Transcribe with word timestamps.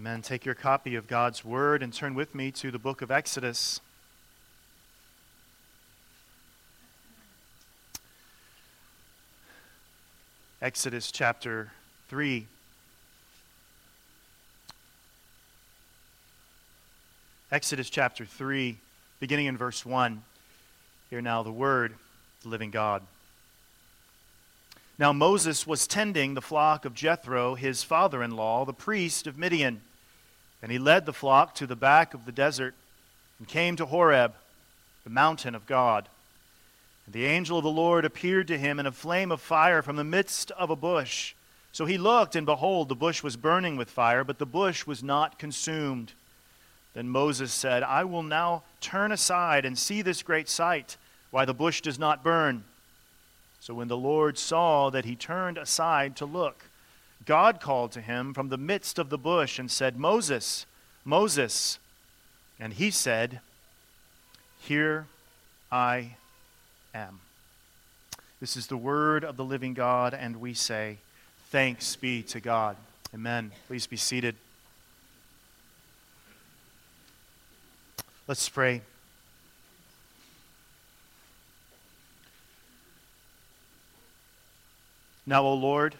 Amen. 0.00 0.22
Take 0.22 0.46
your 0.46 0.54
copy 0.54 0.94
of 0.94 1.06
God's 1.06 1.44
Word 1.44 1.82
and 1.82 1.92
turn 1.92 2.14
with 2.14 2.34
me 2.34 2.50
to 2.52 2.70
the 2.70 2.78
book 2.78 3.02
of 3.02 3.10
Exodus. 3.10 3.82
Exodus 10.62 11.12
chapter 11.12 11.72
3. 12.08 12.46
Exodus 17.52 17.90
chapter 17.90 18.24
3, 18.24 18.78
beginning 19.20 19.44
in 19.44 19.58
verse 19.58 19.84
1. 19.84 20.22
Hear 21.10 21.20
now 21.20 21.42
the 21.42 21.52
word, 21.52 21.92
the 22.42 22.48
living 22.48 22.70
God. 22.70 23.02
Now 24.98 25.12
Moses 25.12 25.66
was 25.66 25.86
tending 25.86 26.32
the 26.32 26.40
flock 26.40 26.86
of 26.86 26.94
Jethro, 26.94 27.54
his 27.54 27.82
father 27.82 28.22
in 28.22 28.30
law, 28.30 28.64
the 28.64 28.72
priest 28.72 29.26
of 29.26 29.36
Midian. 29.36 29.82
And 30.62 30.70
he 30.70 30.78
led 30.78 31.06
the 31.06 31.12
flock 31.12 31.54
to 31.56 31.66
the 31.66 31.76
back 31.76 32.14
of 32.14 32.26
the 32.26 32.32
desert 32.32 32.74
and 33.38 33.48
came 33.48 33.76
to 33.76 33.86
Horeb, 33.86 34.34
the 35.04 35.10
mountain 35.10 35.54
of 35.54 35.66
God. 35.66 36.08
And 37.06 37.14
the 37.14 37.26
angel 37.26 37.58
of 37.58 37.64
the 37.64 37.70
Lord 37.70 38.04
appeared 38.04 38.48
to 38.48 38.58
him 38.58 38.78
in 38.78 38.86
a 38.86 38.92
flame 38.92 39.32
of 39.32 39.40
fire 39.40 39.82
from 39.82 39.96
the 39.96 40.04
midst 40.04 40.50
of 40.52 40.70
a 40.70 40.76
bush. 40.76 41.34
So 41.72 41.86
he 41.86 41.98
looked, 41.98 42.36
and 42.36 42.44
behold, 42.44 42.88
the 42.88 42.94
bush 42.94 43.22
was 43.22 43.36
burning 43.36 43.76
with 43.76 43.90
fire, 43.90 44.24
but 44.24 44.38
the 44.38 44.46
bush 44.46 44.86
was 44.86 45.02
not 45.02 45.38
consumed. 45.38 46.12
Then 46.94 47.08
Moses 47.08 47.52
said, 47.52 47.82
I 47.82 48.04
will 48.04 48.22
now 48.22 48.64
turn 48.80 49.12
aside 49.12 49.64
and 49.64 49.78
see 49.78 50.02
this 50.02 50.22
great 50.22 50.48
sight, 50.48 50.96
why 51.30 51.44
the 51.44 51.54
bush 51.54 51.80
does 51.80 51.98
not 51.98 52.24
burn. 52.24 52.64
So 53.60 53.74
when 53.74 53.88
the 53.88 53.96
Lord 53.96 54.36
saw 54.38 54.90
that 54.90 55.04
he 55.04 55.14
turned 55.14 55.58
aside 55.58 56.16
to 56.16 56.26
look, 56.26 56.64
God 57.26 57.60
called 57.60 57.92
to 57.92 58.00
him 58.00 58.32
from 58.32 58.48
the 58.48 58.56
midst 58.56 58.98
of 58.98 59.10
the 59.10 59.18
bush 59.18 59.58
and 59.58 59.70
said, 59.70 59.98
Moses, 59.98 60.66
Moses. 61.04 61.78
And 62.58 62.72
he 62.72 62.90
said, 62.90 63.40
Here 64.58 65.06
I 65.70 66.16
am. 66.94 67.20
This 68.40 68.56
is 68.56 68.68
the 68.68 68.76
word 68.76 69.22
of 69.24 69.36
the 69.36 69.44
living 69.44 69.74
God, 69.74 70.14
and 70.14 70.40
we 70.40 70.54
say, 70.54 70.98
Thanks 71.50 71.96
be 71.96 72.22
to 72.24 72.40
God. 72.40 72.76
Amen. 73.12 73.52
Please 73.66 73.86
be 73.86 73.96
seated. 73.96 74.34
Let's 78.26 78.48
pray. 78.48 78.82
Now, 85.26 85.42
O 85.42 85.54
Lord, 85.54 85.96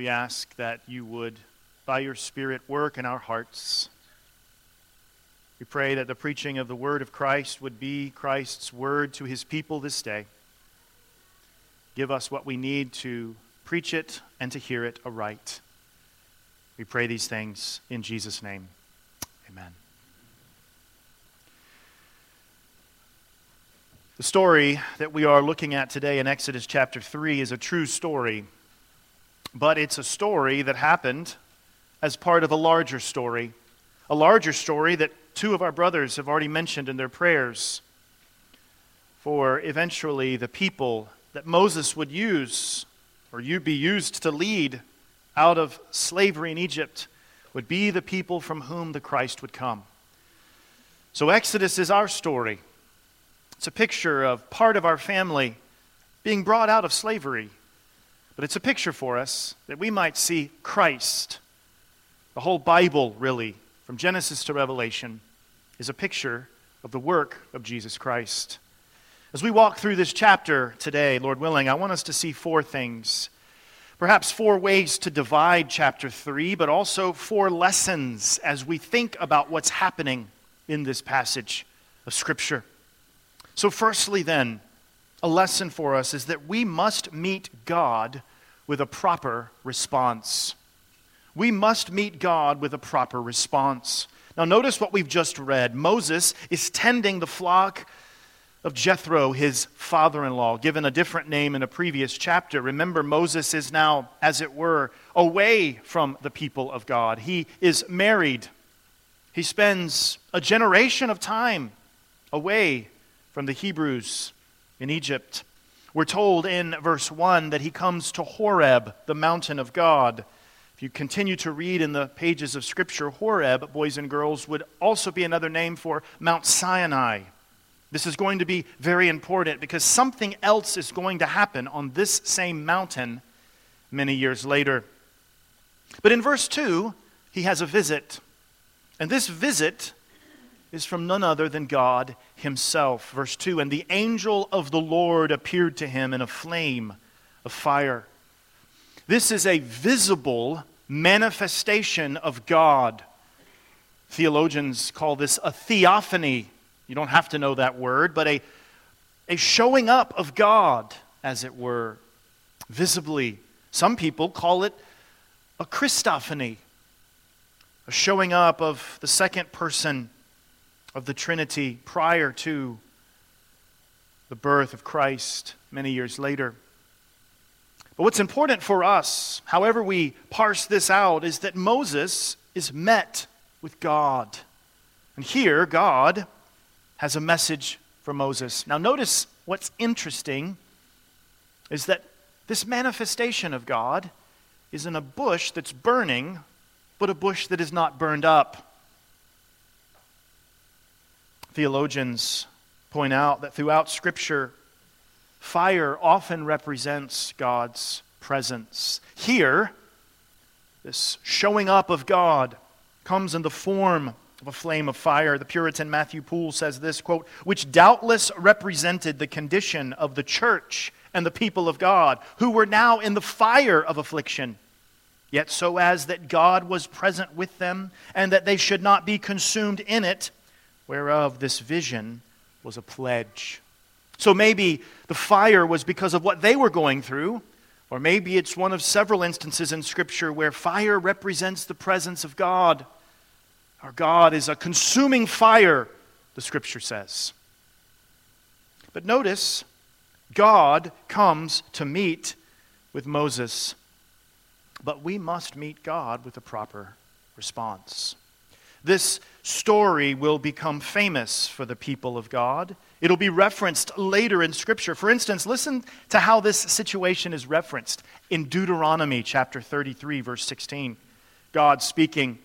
we 0.00 0.08
ask 0.08 0.56
that 0.56 0.80
you 0.86 1.04
would, 1.04 1.38
by 1.84 1.98
your 1.98 2.14
Spirit, 2.14 2.62
work 2.66 2.96
in 2.96 3.04
our 3.04 3.18
hearts. 3.18 3.90
We 5.58 5.66
pray 5.66 5.94
that 5.94 6.06
the 6.06 6.14
preaching 6.14 6.56
of 6.56 6.68
the 6.68 6.74
word 6.74 7.02
of 7.02 7.12
Christ 7.12 7.60
would 7.60 7.78
be 7.78 8.08
Christ's 8.08 8.72
word 8.72 9.12
to 9.12 9.24
his 9.24 9.44
people 9.44 9.78
this 9.78 10.00
day. 10.00 10.24
Give 11.96 12.10
us 12.10 12.30
what 12.30 12.46
we 12.46 12.56
need 12.56 12.94
to 12.94 13.36
preach 13.66 13.92
it 13.92 14.22
and 14.40 14.50
to 14.52 14.58
hear 14.58 14.86
it 14.86 14.98
aright. 15.04 15.60
We 16.78 16.84
pray 16.84 17.06
these 17.06 17.28
things 17.28 17.82
in 17.90 18.00
Jesus' 18.00 18.42
name. 18.42 18.68
Amen. 19.50 19.74
The 24.16 24.22
story 24.22 24.80
that 24.96 25.12
we 25.12 25.26
are 25.26 25.42
looking 25.42 25.74
at 25.74 25.90
today 25.90 26.20
in 26.20 26.26
Exodus 26.26 26.66
chapter 26.66 27.02
3 27.02 27.42
is 27.42 27.52
a 27.52 27.58
true 27.58 27.84
story, 27.84 28.46
but 29.54 29.78
it's 29.78 29.98
a 29.98 30.04
story 30.04 30.62
that 30.62 30.76
happened 30.76 31.36
as 32.02 32.16
part 32.16 32.44
of 32.44 32.50
a 32.50 32.56
larger 32.56 33.00
story, 33.00 33.52
a 34.08 34.14
larger 34.14 34.52
story 34.52 34.94
that 34.96 35.12
two 35.34 35.54
of 35.54 35.62
our 35.62 35.72
brothers 35.72 36.16
have 36.16 36.28
already 36.28 36.48
mentioned 36.48 36.88
in 36.88 36.96
their 36.96 37.08
prayers 37.08 37.82
for 39.20 39.60
eventually 39.60 40.36
the 40.36 40.48
people 40.48 41.08
that 41.32 41.46
Moses 41.46 41.96
would 41.96 42.10
use 42.10 42.86
or 43.32 43.40
you 43.40 43.60
be 43.60 43.74
used 43.74 44.22
to 44.22 44.30
lead 44.30 44.80
out 45.36 45.58
of 45.58 45.78
slavery 45.90 46.50
in 46.50 46.58
Egypt 46.58 47.06
would 47.52 47.68
be 47.68 47.90
the 47.90 48.02
people 48.02 48.40
from 48.40 48.62
whom 48.62 48.92
the 48.92 49.00
Christ 49.00 49.42
would 49.42 49.52
come. 49.52 49.82
So 51.12 51.28
Exodus 51.28 51.78
is 51.78 51.90
our 51.90 52.08
story. 52.08 52.60
It's 53.56 53.66
a 53.66 53.72
picture 53.72 54.24
of 54.24 54.48
part 54.50 54.76
of 54.76 54.84
our 54.84 54.98
family 54.98 55.56
being 56.22 56.44
brought 56.44 56.68
out 56.68 56.84
of 56.84 56.92
slavery. 56.92 57.50
But 58.40 58.44
it's 58.44 58.56
a 58.56 58.60
picture 58.60 58.94
for 58.94 59.18
us 59.18 59.54
that 59.66 59.78
we 59.78 59.90
might 59.90 60.16
see 60.16 60.50
Christ. 60.62 61.40
The 62.32 62.40
whole 62.40 62.58
Bible, 62.58 63.14
really, 63.18 63.54
from 63.84 63.98
Genesis 63.98 64.44
to 64.44 64.54
Revelation, 64.54 65.20
is 65.78 65.90
a 65.90 65.92
picture 65.92 66.48
of 66.82 66.90
the 66.90 66.98
work 66.98 67.36
of 67.52 67.62
Jesus 67.62 67.98
Christ. 67.98 68.58
As 69.34 69.42
we 69.42 69.50
walk 69.50 69.76
through 69.76 69.96
this 69.96 70.14
chapter 70.14 70.74
today, 70.78 71.18
Lord 71.18 71.38
willing, 71.38 71.68
I 71.68 71.74
want 71.74 71.92
us 71.92 72.02
to 72.04 72.14
see 72.14 72.32
four 72.32 72.62
things. 72.62 73.28
Perhaps 73.98 74.30
four 74.30 74.58
ways 74.58 74.96
to 75.00 75.10
divide 75.10 75.68
chapter 75.68 76.08
3, 76.08 76.54
but 76.54 76.70
also 76.70 77.12
four 77.12 77.50
lessons 77.50 78.38
as 78.38 78.64
we 78.64 78.78
think 78.78 79.18
about 79.20 79.50
what's 79.50 79.68
happening 79.68 80.28
in 80.66 80.84
this 80.84 81.02
passage 81.02 81.66
of 82.06 82.14
Scripture. 82.14 82.64
So, 83.54 83.68
firstly, 83.68 84.22
then, 84.22 84.60
a 85.22 85.28
lesson 85.28 85.68
for 85.68 85.94
us 85.94 86.14
is 86.14 86.24
that 86.24 86.48
we 86.48 86.64
must 86.64 87.12
meet 87.12 87.50
God 87.66 88.22
with 88.70 88.80
a 88.80 88.86
proper 88.86 89.50
response. 89.64 90.54
We 91.34 91.50
must 91.50 91.90
meet 91.90 92.20
God 92.20 92.60
with 92.60 92.72
a 92.72 92.78
proper 92.78 93.20
response. 93.20 94.06
Now, 94.36 94.44
notice 94.44 94.80
what 94.80 94.92
we've 94.92 95.08
just 95.08 95.40
read. 95.40 95.74
Moses 95.74 96.34
is 96.50 96.70
tending 96.70 97.18
the 97.18 97.26
flock 97.26 97.90
of 98.62 98.72
Jethro, 98.72 99.32
his 99.32 99.64
father 99.74 100.24
in 100.24 100.36
law, 100.36 100.56
given 100.56 100.84
a 100.84 100.90
different 100.92 101.28
name 101.28 101.56
in 101.56 101.64
a 101.64 101.66
previous 101.66 102.16
chapter. 102.16 102.62
Remember, 102.62 103.02
Moses 103.02 103.54
is 103.54 103.72
now, 103.72 104.10
as 104.22 104.40
it 104.40 104.54
were, 104.54 104.92
away 105.16 105.80
from 105.82 106.16
the 106.22 106.30
people 106.30 106.70
of 106.70 106.86
God. 106.86 107.18
He 107.18 107.48
is 107.60 107.84
married. 107.88 108.46
He 109.32 109.42
spends 109.42 110.18
a 110.32 110.40
generation 110.40 111.10
of 111.10 111.18
time 111.18 111.72
away 112.32 112.86
from 113.32 113.46
the 113.46 113.52
Hebrews 113.52 114.32
in 114.78 114.90
Egypt. 114.90 115.42
We're 115.92 116.04
told 116.04 116.46
in 116.46 116.76
verse 116.80 117.10
1 117.10 117.50
that 117.50 117.62
he 117.62 117.70
comes 117.70 118.12
to 118.12 118.22
Horeb, 118.22 118.94
the 119.06 119.14
mountain 119.14 119.58
of 119.58 119.72
God. 119.72 120.24
If 120.76 120.82
you 120.82 120.88
continue 120.88 121.34
to 121.36 121.50
read 121.50 121.82
in 121.82 121.92
the 121.92 122.06
pages 122.06 122.54
of 122.54 122.64
Scripture, 122.64 123.10
Horeb, 123.10 123.72
boys 123.72 123.98
and 123.98 124.08
girls, 124.08 124.46
would 124.46 124.62
also 124.80 125.10
be 125.10 125.24
another 125.24 125.48
name 125.48 125.74
for 125.74 126.04
Mount 126.20 126.46
Sinai. 126.46 127.22
This 127.90 128.06
is 128.06 128.14
going 128.14 128.38
to 128.38 128.44
be 128.44 128.66
very 128.78 129.08
important 129.08 129.60
because 129.60 129.82
something 129.82 130.36
else 130.44 130.76
is 130.76 130.92
going 130.92 131.18
to 131.18 131.26
happen 131.26 131.66
on 131.66 131.90
this 131.90 132.20
same 132.22 132.64
mountain 132.64 133.20
many 133.90 134.14
years 134.14 134.46
later. 134.46 134.84
But 136.02 136.12
in 136.12 136.22
verse 136.22 136.46
2, 136.46 136.94
he 137.32 137.42
has 137.42 137.60
a 137.60 137.66
visit. 137.66 138.20
And 139.00 139.10
this 139.10 139.26
visit 139.26 139.92
is 140.70 140.84
from 140.84 141.08
none 141.08 141.24
other 141.24 141.48
than 141.48 141.66
God 141.66 142.14
himself. 142.40 143.10
Verse 143.12 143.36
2 143.36 143.60
And 143.60 143.70
the 143.70 143.86
angel 143.90 144.48
of 144.52 144.70
the 144.70 144.80
Lord 144.80 145.30
appeared 145.30 145.76
to 145.78 145.86
him 145.86 146.12
in 146.12 146.20
a 146.20 146.26
flame 146.26 146.94
of 147.44 147.52
fire. 147.52 148.04
This 149.06 149.30
is 149.30 149.46
a 149.46 149.58
visible 149.58 150.64
manifestation 150.88 152.16
of 152.16 152.46
God. 152.46 153.02
Theologians 154.08 154.90
call 154.90 155.16
this 155.16 155.38
a 155.42 155.52
theophany. 155.52 156.48
You 156.86 156.94
don't 156.94 157.08
have 157.08 157.28
to 157.30 157.38
know 157.38 157.54
that 157.54 157.78
word, 157.78 158.14
but 158.14 158.26
a, 158.26 158.40
a 159.28 159.36
showing 159.36 159.88
up 159.88 160.12
of 160.16 160.34
God, 160.34 160.94
as 161.22 161.44
it 161.44 161.56
were, 161.56 161.96
visibly. 162.68 163.38
Some 163.70 163.96
people 163.96 164.28
call 164.28 164.64
it 164.64 164.74
a 165.60 165.64
Christophany, 165.64 166.56
a 167.86 167.92
showing 167.92 168.32
up 168.32 168.60
of 168.60 168.98
the 169.00 169.06
second 169.06 169.52
person 169.52 170.10
of 170.94 171.04
the 171.04 171.14
Trinity 171.14 171.78
prior 171.84 172.32
to 172.32 172.78
the 174.28 174.36
birth 174.36 174.74
of 174.74 174.84
Christ 174.84 175.54
many 175.70 175.90
years 175.90 176.18
later. 176.18 176.54
But 177.96 178.04
what's 178.04 178.20
important 178.20 178.62
for 178.62 178.82
us, 178.82 179.42
however 179.44 179.82
we 179.82 180.14
parse 180.30 180.66
this 180.66 180.88
out, 180.88 181.24
is 181.24 181.40
that 181.40 181.54
Moses 181.54 182.36
is 182.54 182.72
met 182.72 183.26
with 183.60 183.78
God. 183.80 184.38
And 185.16 185.24
here, 185.24 185.66
God 185.66 186.26
has 186.96 187.16
a 187.16 187.20
message 187.20 187.78
for 188.02 188.14
Moses. 188.14 188.66
Now, 188.66 188.78
notice 188.78 189.26
what's 189.44 189.70
interesting 189.78 190.56
is 191.70 191.86
that 191.86 192.04
this 192.46 192.66
manifestation 192.66 193.52
of 193.52 193.66
God 193.66 194.10
is 194.72 194.86
in 194.86 194.96
a 194.96 195.00
bush 195.00 195.50
that's 195.50 195.72
burning, 195.72 196.40
but 196.98 197.10
a 197.10 197.14
bush 197.14 197.46
that 197.48 197.60
is 197.60 197.72
not 197.72 197.98
burned 197.98 198.24
up. 198.24 198.69
Theologians 201.52 202.46
point 202.90 203.12
out 203.12 203.40
that 203.42 203.54
throughout 203.54 203.90
Scripture, 203.90 204.52
fire 205.40 205.98
often 206.00 206.44
represents 206.44 207.32
God's 207.36 208.02
presence. 208.20 209.00
Here, 209.14 209.72
this 210.84 211.18
showing 211.22 211.68
up 211.68 211.90
of 211.90 212.06
God 212.06 212.56
comes 213.04 213.34
in 213.34 213.42
the 213.42 213.50
form 213.50 214.14
of 214.40 214.46
a 214.46 214.52
flame 214.52 214.88
of 214.88 214.96
fire. 214.96 215.36
The 215.38 215.44
Puritan 215.44 215.90
Matthew 215.90 216.22
Poole 216.22 216.52
says 216.52 216.80
this 216.80 217.00
quote, 217.00 217.26
which 217.44 217.70
doubtless 217.70 218.30
represented 218.36 219.18
the 219.18 219.26
condition 219.26 219.92
of 219.94 220.14
the 220.14 220.22
church 220.22 220.92
and 221.12 221.26
the 221.26 221.30
people 221.30 221.68
of 221.68 221.78
God, 221.78 222.18
who 222.36 222.50
were 222.50 222.66
now 222.66 223.00
in 223.00 223.14
the 223.14 223.20
fire 223.20 223.82
of 223.82 223.98
affliction, 223.98 224.56
yet 225.30 225.50
so 225.50 225.78
as 225.78 226.06
that 226.06 226.28
God 226.28 226.68
was 226.68 226.86
present 226.86 227.34
with 227.34 227.58
them, 227.58 227.90
and 228.14 228.30
that 228.32 228.44
they 228.44 228.56
should 228.56 228.82
not 228.82 229.04
be 229.04 229.18
consumed 229.18 229.80
in 229.80 230.04
it, 230.04 230.30
whereof 230.90 231.38
this 231.38 231.60
vision 231.60 232.20
was 232.64 232.76
a 232.76 232.82
pledge. 232.82 233.62
So 234.18 234.34
maybe 234.34 234.82
the 235.06 235.14
fire 235.14 235.64
was 235.64 235.84
because 235.84 236.14
of 236.14 236.24
what 236.24 236.42
they 236.42 236.56
were 236.56 236.68
going 236.68 237.00
through, 237.00 237.42
or 237.90 238.00
maybe 238.00 238.36
it's 238.36 238.56
one 238.56 238.72
of 238.72 238.82
several 238.82 239.22
instances 239.22 239.70
in 239.70 239.84
Scripture 239.84 240.32
where 240.32 240.50
fire 240.50 240.98
represents 240.98 241.64
the 241.64 241.74
presence 241.74 242.24
of 242.24 242.34
God. 242.34 242.84
Our 243.84 243.92
God 243.92 244.34
is 244.34 244.48
a 244.48 244.56
consuming 244.56 245.26
fire, 245.26 245.86
the 246.34 246.40
Scripture 246.40 246.80
says. 246.80 247.34
But 248.92 249.04
notice, 249.04 249.62
God 250.34 250.90
comes 251.06 251.62
to 251.74 251.84
meet 251.84 252.34
with 252.92 253.06
Moses, 253.06 253.76
but 254.82 255.04
we 255.04 255.18
must 255.18 255.54
meet 255.54 255.84
God 255.84 256.24
with 256.24 256.36
a 256.36 256.40
proper 256.40 256.96
response. 257.36 258.16
This 258.82 259.20
story 259.42 260.14
will 260.14 260.38
become 260.38 260.80
famous 260.80 261.46
for 261.46 261.64
the 261.64 261.76
people 261.76 262.18
of 262.18 262.28
God. 262.28 262.76
It'll 263.00 263.16
be 263.16 263.28
referenced 263.28 263.96
later 263.96 264.42
in 264.42 264.52
Scripture. 264.52 264.94
For 264.94 265.10
instance, 265.10 265.46
listen 265.46 265.84
to 266.10 266.20
how 266.20 266.40
this 266.40 266.58
situation 266.58 267.32
is 267.32 267.46
referenced 267.46 268.02
in 268.28 268.44
Deuteronomy 268.44 269.22
chapter 269.22 269.60
33, 269.60 270.20
verse 270.20 270.44
16. 270.44 270.96
God 271.52 271.82
speaking 271.82 272.38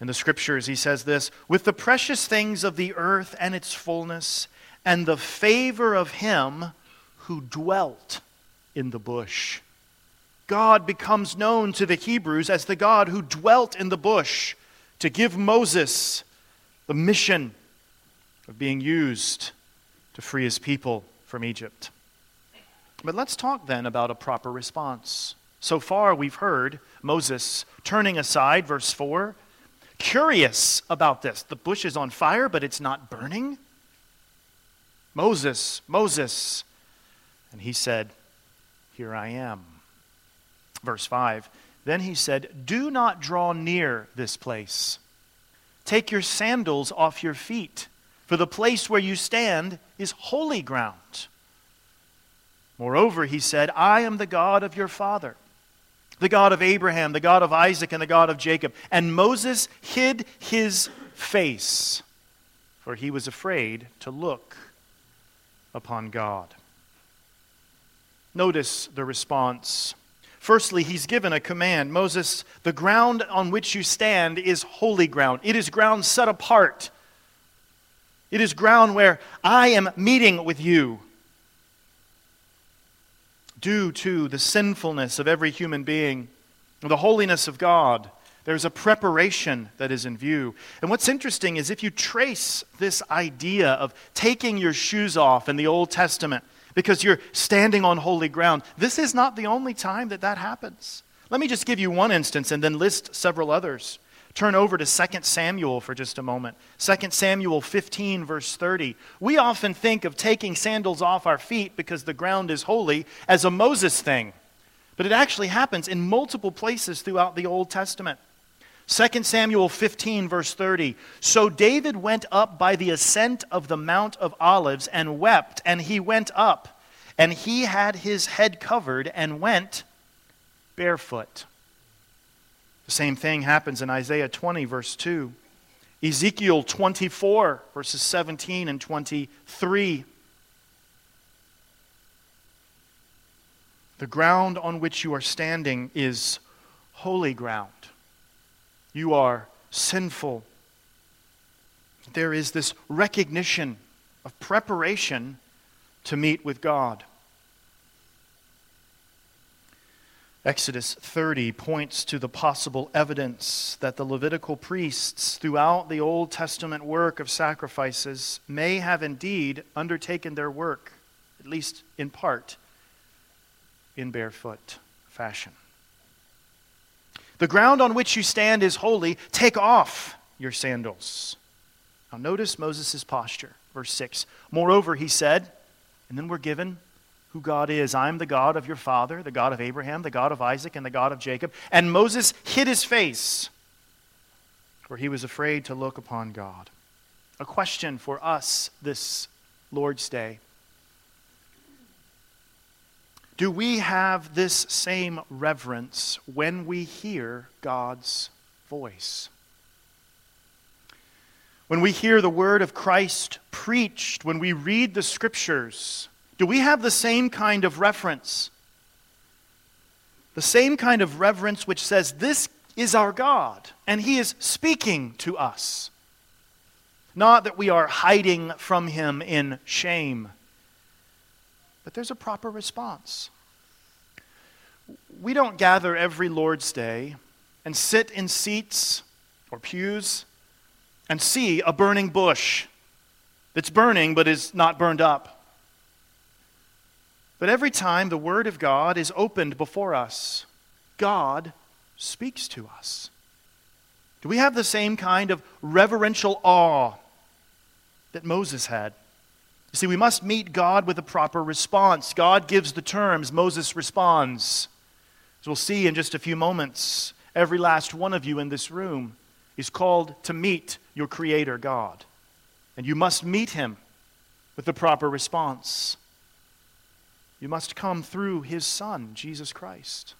in 0.00 0.06
the 0.06 0.14
Scriptures, 0.14 0.66
he 0.66 0.76
says 0.76 1.04
this 1.04 1.30
With 1.48 1.64
the 1.64 1.72
precious 1.72 2.26
things 2.26 2.64
of 2.64 2.76
the 2.76 2.94
earth 2.94 3.34
and 3.40 3.54
its 3.54 3.74
fullness, 3.74 4.48
and 4.84 5.06
the 5.06 5.16
favor 5.16 5.94
of 5.94 6.12
him 6.12 6.66
who 7.24 7.40
dwelt 7.42 8.20
in 8.74 8.90
the 8.90 8.98
bush. 8.98 9.60
God 10.46 10.86
becomes 10.86 11.36
known 11.36 11.72
to 11.74 11.86
the 11.86 11.94
Hebrews 11.94 12.50
as 12.50 12.64
the 12.64 12.76
God 12.76 13.08
who 13.08 13.22
dwelt 13.22 13.76
in 13.76 13.88
the 13.88 13.98
bush 13.98 14.54
to 15.00 15.10
give 15.10 15.36
Moses 15.36 16.24
the 16.86 16.94
mission 16.94 17.54
of 18.48 18.58
being 18.58 18.80
used 18.80 19.50
to 20.14 20.22
free 20.22 20.44
his 20.44 20.58
people 20.58 21.04
from 21.26 21.44
Egypt. 21.44 21.90
But 23.02 23.14
let's 23.14 23.34
talk 23.34 23.66
then 23.66 23.86
about 23.86 24.10
a 24.10 24.14
proper 24.14 24.52
response. 24.52 25.34
So 25.60 25.80
far, 25.80 26.14
we've 26.14 26.36
heard 26.36 26.80
Moses 27.02 27.64
turning 27.84 28.18
aside, 28.18 28.66
verse 28.66 28.92
4, 28.92 29.34
curious 29.98 30.82
about 30.90 31.22
this. 31.22 31.42
The 31.42 31.56
bush 31.56 31.84
is 31.84 31.96
on 31.96 32.10
fire, 32.10 32.48
but 32.48 32.64
it's 32.64 32.80
not 32.80 33.10
burning. 33.10 33.58
Moses, 35.14 35.80
Moses, 35.88 36.64
and 37.52 37.60
he 37.62 37.72
said, 37.72 38.10
Here 38.94 39.14
I 39.14 39.28
am. 39.28 39.64
Verse 40.82 41.06
5 41.06 41.48
Then 41.84 42.00
he 42.00 42.14
said, 42.14 42.66
Do 42.66 42.90
not 42.90 43.20
draw 43.20 43.52
near 43.52 44.08
this 44.14 44.36
place. 44.36 44.98
Take 45.84 46.10
your 46.10 46.22
sandals 46.22 46.92
off 46.92 47.22
your 47.22 47.34
feet, 47.34 47.88
for 48.26 48.36
the 48.36 48.46
place 48.46 48.88
where 48.88 49.00
you 49.00 49.16
stand 49.16 49.78
is 49.98 50.12
holy 50.12 50.62
ground. 50.62 51.26
Moreover, 52.78 53.26
he 53.26 53.40
said, 53.40 53.70
I 53.74 54.02
am 54.02 54.16
the 54.16 54.26
God 54.26 54.62
of 54.62 54.76
your 54.76 54.88
father, 54.88 55.36
the 56.18 56.28
God 56.28 56.52
of 56.52 56.62
Abraham, 56.62 57.12
the 57.12 57.20
God 57.20 57.42
of 57.42 57.52
Isaac, 57.52 57.92
and 57.92 58.00
the 58.00 58.06
God 58.06 58.30
of 58.30 58.38
Jacob. 58.38 58.72
And 58.90 59.14
Moses 59.14 59.68
hid 59.80 60.26
his 60.38 60.88
face, 61.14 62.02
for 62.80 62.94
he 62.94 63.10
was 63.10 63.26
afraid 63.26 63.88
to 64.00 64.10
look 64.10 64.56
upon 65.74 66.10
God. 66.10 66.54
Notice 68.34 68.86
the 68.94 69.04
response. 69.04 69.94
Firstly, 70.40 70.82
he's 70.82 71.06
given 71.06 71.34
a 71.34 71.38
command 71.38 71.92
Moses, 71.92 72.44
the 72.62 72.72
ground 72.72 73.22
on 73.24 73.50
which 73.50 73.74
you 73.74 73.82
stand 73.82 74.38
is 74.38 74.62
holy 74.62 75.06
ground, 75.06 75.40
it 75.44 75.54
is 75.54 75.70
ground 75.70 76.04
set 76.04 76.28
apart. 76.28 76.90
It 78.30 78.40
is 78.40 78.54
ground 78.54 78.94
where 78.94 79.18
I 79.42 79.68
am 79.68 79.90
meeting 79.96 80.44
with 80.44 80.60
you. 80.60 81.00
Due 83.60 83.92
to 83.92 84.28
the 84.28 84.38
sinfulness 84.38 85.18
of 85.18 85.28
every 85.28 85.50
human 85.50 85.82
being, 85.82 86.28
the 86.80 86.96
holiness 86.96 87.48
of 87.48 87.58
God, 87.58 88.08
there's 88.44 88.64
a 88.64 88.70
preparation 88.70 89.68
that 89.76 89.90
is 89.90 90.06
in 90.06 90.16
view. 90.16 90.54
And 90.80 90.90
what's 90.90 91.08
interesting 91.08 91.56
is 91.56 91.68
if 91.68 91.82
you 91.82 91.90
trace 91.90 92.64
this 92.78 93.02
idea 93.10 93.72
of 93.72 93.92
taking 94.14 94.56
your 94.56 94.72
shoes 94.72 95.16
off 95.16 95.48
in 95.48 95.56
the 95.56 95.66
Old 95.66 95.90
Testament, 95.90 96.44
because 96.80 97.04
you're 97.04 97.20
standing 97.32 97.84
on 97.84 97.98
holy 97.98 98.30
ground. 98.30 98.62
This 98.78 98.98
is 98.98 99.14
not 99.14 99.36
the 99.36 99.46
only 99.46 99.74
time 99.74 100.08
that 100.08 100.22
that 100.22 100.38
happens. 100.38 101.02
Let 101.28 101.38
me 101.38 101.46
just 101.46 101.66
give 101.66 101.78
you 101.78 101.90
one 101.90 102.10
instance 102.10 102.50
and 102.50 102.64
then 102.64 102.78
list 102.78 103.14
several 103.14 103.50
others. 103.50 103.98
Turn 104.32 104.54
over 104.54 104.78
to 104.78 104.86
2 104.86 105.18
Samuel 105.20 105.82
for 105.82 105.94
just 105.94 106.16
a 106.16 106.22
moment. 106.22 106.56
2 106.78 107.10
Samuel 107.10 107.60
15, 107.60 108.24
verse 108.24 108.56
30. 108.56 108.96
We 109.20 109.36
often 109.36 109.74
think 109.74 110.06
of 110.06 110.16
taking 110.16 110.56
sandals 110.56 111.02
off 111.02 111.26
our 111.26 111.36
feet 111.36 111.76
because 111.76 112.04
the 112.04 112.14
ground 112.14 112.50
is 112.50 112.62
holy 112.62 113.04
as 113.28 113.44
a 113.44 113.50
Moses 113.50 114.00
thing, 114.00 114.32
but 114.96 115.04
it 115.04 115.12
actually 115.12 115.48
happens 115.48 115.86
in 115.86 116.00
multiple 116.00 116.50
places 116.50 117.02
throughout 117.02 117.36
the 117.36 117.44
Old 117.44 117.68
Testament. 117.68 118.18
2 118.90 119.22
Samuel 119.22 119.68
15, 119.68 120.28
verse 120.28 120.52
30. 120.52 120.96
So 121.20 121.48
David 121.48 121.96
went 121.96 122.24
up 122.32 122.58
by 122.58 122.74
the 122.74 122.90
ascent 122.90 123.44
of 123.52 123.68
the 123.68 123.76
Mount 123.76 124.16
of 124.16 124.34
Olives 124.40 124.88
and 124.88 125.20
wept, 125.20 125.62
and 125.64 125.80
he 125.80 126.00
went 126.00 126.32
up, 126.34 126.82
and 127.16 127.32
he 127.32 127.62
had 127.62 127.96
his 127.96 128.26
head 128.26 128.58
covered 128.58 129.06
and 129.14 129.40
went 129.40 129.84
barefoot. 130.74 131.44
The 132.86 132.90
same 132.90 133.14
thing 133.14 133.42
happens 133.42 133.80
in 133.80 133.90
Isaiah 133.90 134.28
20, 134.28 134.64
verse 134.64 134.96
2. 134.96 135.32
Ezekiel 136.02 136.64
24, 136.64 137.62
verses 137.72 138.02
17 138.02 138.68
and 138.68 138.80
23. 138.80 140.04
The 143.98 144.06
ground 144.08 144.58
on 144.58 144.80
which 144.80 145.04
you 145.04 145.14
are 145.14 145.20
standing 145.20 145.92
is 145.94 146.40
holy 146.94 147.34
ground. 147.34 147.70
You 148.92 149.14
are 149.14 149.46
sinful. 149.70 150.44
There 152.12 152.32
is 152.32 152.50
this 152.50 152.74
recognition 152.88 153.76
of 154.24 154.38
preparation 154.40 155.38
to 156.04 156.16
meet 156.16 156.44
with 156.44 156.60
God. 156.60 157.04
Exodus 160.44 160.94
30 160.94 161.52
points 161.52 162.02
to 162.06 162.18
the 162.18 162.28
possible 162.28 162.90
evidence 162.94 163.76
that 163.80 163.96
the 163.96 164.04
Levitical 164.04 164.56
priests, 164.56 165.36
throughout 165.36 165.90
the 165.90 166.00
Old 166.00 166.30
Testament 166.30 166.82
work 166.82 167.20
of 167.20 167.28
sacrifices, 167.28 168.40
may 168.48 168.78
have 168.78 169.02
indeed 169.02 169.62
undertaken 169.76 170.34
their 170.34 170.50
work, 170.50 170.92
at 171.38 171.46
least 171.46 171.82
in 171.98 172.08
part, 172.08 172.56
in 173.98 174.10
barefoot 174.10 174.78
fashion. 175.10 175.52
The 177.40 177.48
ground 177.48 177.80
on 177.80 177.94
which 177.94 178.16
you 178.16 178.22
stand 178.22 178.62
is 178.62 178.76
holy. 178.76 179.16
Take 179.32 179.56
off 179.56 180.14
your 180.38 180.52
sandals. 180.52 181.36
Now, 182.12 182.18
notice 182.18 182.58
Moses' 182.58 183.02
posture. 183.02 183.56
Verse 183.72 183.92
6. 183.92 184.26
Moreover, 184.50 184.94
he 184.94 185.08
said, 185.08 185.50
and 186.08 186.18
then 186.18 186.28
we're 186.28 186.38
given 186.38 186.76
who 187.32 187.40
God 187.40 187.70
is. 187.70 187.94
I 187.94 188.08
am 188.08 188.18
the 188.18 188.26
God 188.26 188.56
of 188.56 188.66
your 188.66 188.76
father, 188.76 189.22
the 189.22 189.30
God 189.30 189.54
of 189.54 189.60
Abraham, 189.60 190.02
the 190.02 190.10
God 190.10 190.32
of 190.32 190.42
Isaac, 190.42 190.76
and 190.76 190.84
the 190.84 190.90
God 190.90 191.12
of 191.12 191.18
Jacob. 191.18 191.52
And 191.72 191.90
Moses 191.90 192.34
hid 192.44 192.66
his 192.66 192.84
face, 192.84 193.48
for 194.82 194.98
he 194.98 195.08
was 195.08 195.24
afraid 195.24 195.64
to 195.64 195.74
look 195.74 195.96
upon 195.96 196.32
God. 196.32 196.68
A 197.38 197.46
question 197.46 197.96
for 197.96 198.22
us 198.22 198.70
this 198.82 199.28
Lord's 199.72 200.10
Day 200.10 200.40
do 203.40 203.50
we 203.50 203.78
have 203.78 204.34
this 204.34 204.66
same 204.68 205.18
reverence 205.30 206.18
when 206.26 206.66
we 206.66 206.84
hear 206.84 207.48
God's 207.62 208.28
voice? 208.68 209.30
When 211.66 211.80
we 211.80 211.90
hear 211.90 212.20
the 212.20 212.28
word 212.28 212.60
of 212.60 212.74
Christ 212.74 213.38
preached, 213.50 214.26
when 214.26 214.40
we 214.40 214.52
read 214.52 214.92
the 214.92 215.02
scriptures, 215.02 216.10
do 216.36 216.44
we 216.44 216.58
have 216.58 216.82
the 216.82 216.90
same 216.90 217.30
kind 217.30 217.64
of 217.64 217.80
reference? 217.80 218.50
The 220.34 220.42
same 220.42 220.76
kind 220.76 221.00
of 221.00 221.18
reverence 221.18 221.66
which 221.66 221.82
says, 221.82 222.12
This 222.12 222.50
is 222.76 222.94
our 222.94 223.10
God, 223.10 223.70
and 223.86 224.02
He 224.02 224.18
is 224.18 224.34
speaking 224.38 225.14
to 225.16 225.38
us. 225.38 225.90
Not 227.14 227.44
that 227.44 227.56
we 227.56 227.70
are 227.70 227.86
hiding 227.86 228.52
from 228.58 228.88
Him 228.88 229.22
in 229.22 229.60
shame 229.64 230.28
but 231.90 231.96
there's 231.96 232.12
a 232.12 232.14
proper 232.14 232.48
response. 232.48 233.30
We 235.20 235.34
don't 235.34 235.58
gather 235.58 235.96
every 235.96 236.28
Lord's 236.28 236.70
Day 236.70 237.16
and 237.64 237.76
sit 237.76 238.12
in 238.12 238.28
seats 238.28 239.02
or 239.50 239.58
pews 239.58 240.24
and 241.08 241.20
see 241.20 241.62
a 241.62 241.72
burning 241.72 242.10
bush 242.10 242.68
that's 243.54 243.70
burning 243.70 244.14
but 244.14 244.28
is 244.28 244.54
not 244.54 244.78
burned 244.78 245.00
up. 245.00 245.42
But 247.40 247.48
every 247.48 247.72
time 247.72 248.08
the 248.08 248.16
Word 248.16 248.46
of 248.46 248.60
God 248.60 248.96
is 248.96 249.12
opened 249.16 249.56
before 249.56 249.92
us, 249.92 250.46
God 250.96 251.52
speaks 251.96 252.46
to 252.48 252.70
us. 252.78 253.10
Do 254.22 254.28
we 254.28 254.36
have 254.36 254.54
the 254.54 254.62
same 254.62 254.96
kind 254.96 255.32
of 255.32 255.42
reverential 255.60 256.40
awe 256.44 256.92
that 258.12 258.24
Moses 258.24 258.66
had? 258.66 258.92
You 259.72 259.76
see, 259.76 259.86
we 259.86 259.96
must 259.96 260.22
meet 260.22 260.52
God 260.52 260.86
with 260.86 260.98
a 260.98 261.02
proper 261.02 261.42
response. 261.42 262.12
God 262.12 262.48
gives 262.48 262.72
the 262.72 262.82
terms, 262.82 263.30
Moses 263.30 263.76
responds. 263.76 264.68
As 265.40 265.46
we'll 265.46 265.56
see 265.56 265.86
in 265.86 265.94
just 265.94 266.14
a 266.14 266.18
few 266.18 266.36
moments, 266.36 267.14
every 267.34 267.58
last 267.58 267.94
one 267.94 268.12
of 268.12 268.24
you 268.24 268.38
in 268.40 268.48
this 268.48 268.70
room 268.70 269.16
is 269.56 269.70
called 269.70 270.14
to 270.24 270.32
meet 270.32 270.78
your 270.94 271.06
Creator 271.06 271.58
God. 271.58 272.04
And 272.76 272.84
you 272.84 272.94
must 272.94 273.24
meet 273.24 273.50
Him 273.50 273.76
with 274.56 274.64
the 274.64 274.72
proper 274.72 275.08
response. 275.08 275.96
You 277.40 277.48
must 277.48 277.76
come 277.76 278.02
through 278.02 278.42
His 278.42 278.66
Son, 278.66 279.10
Jesus 279.14 279.52
Christ. 279.52 280.14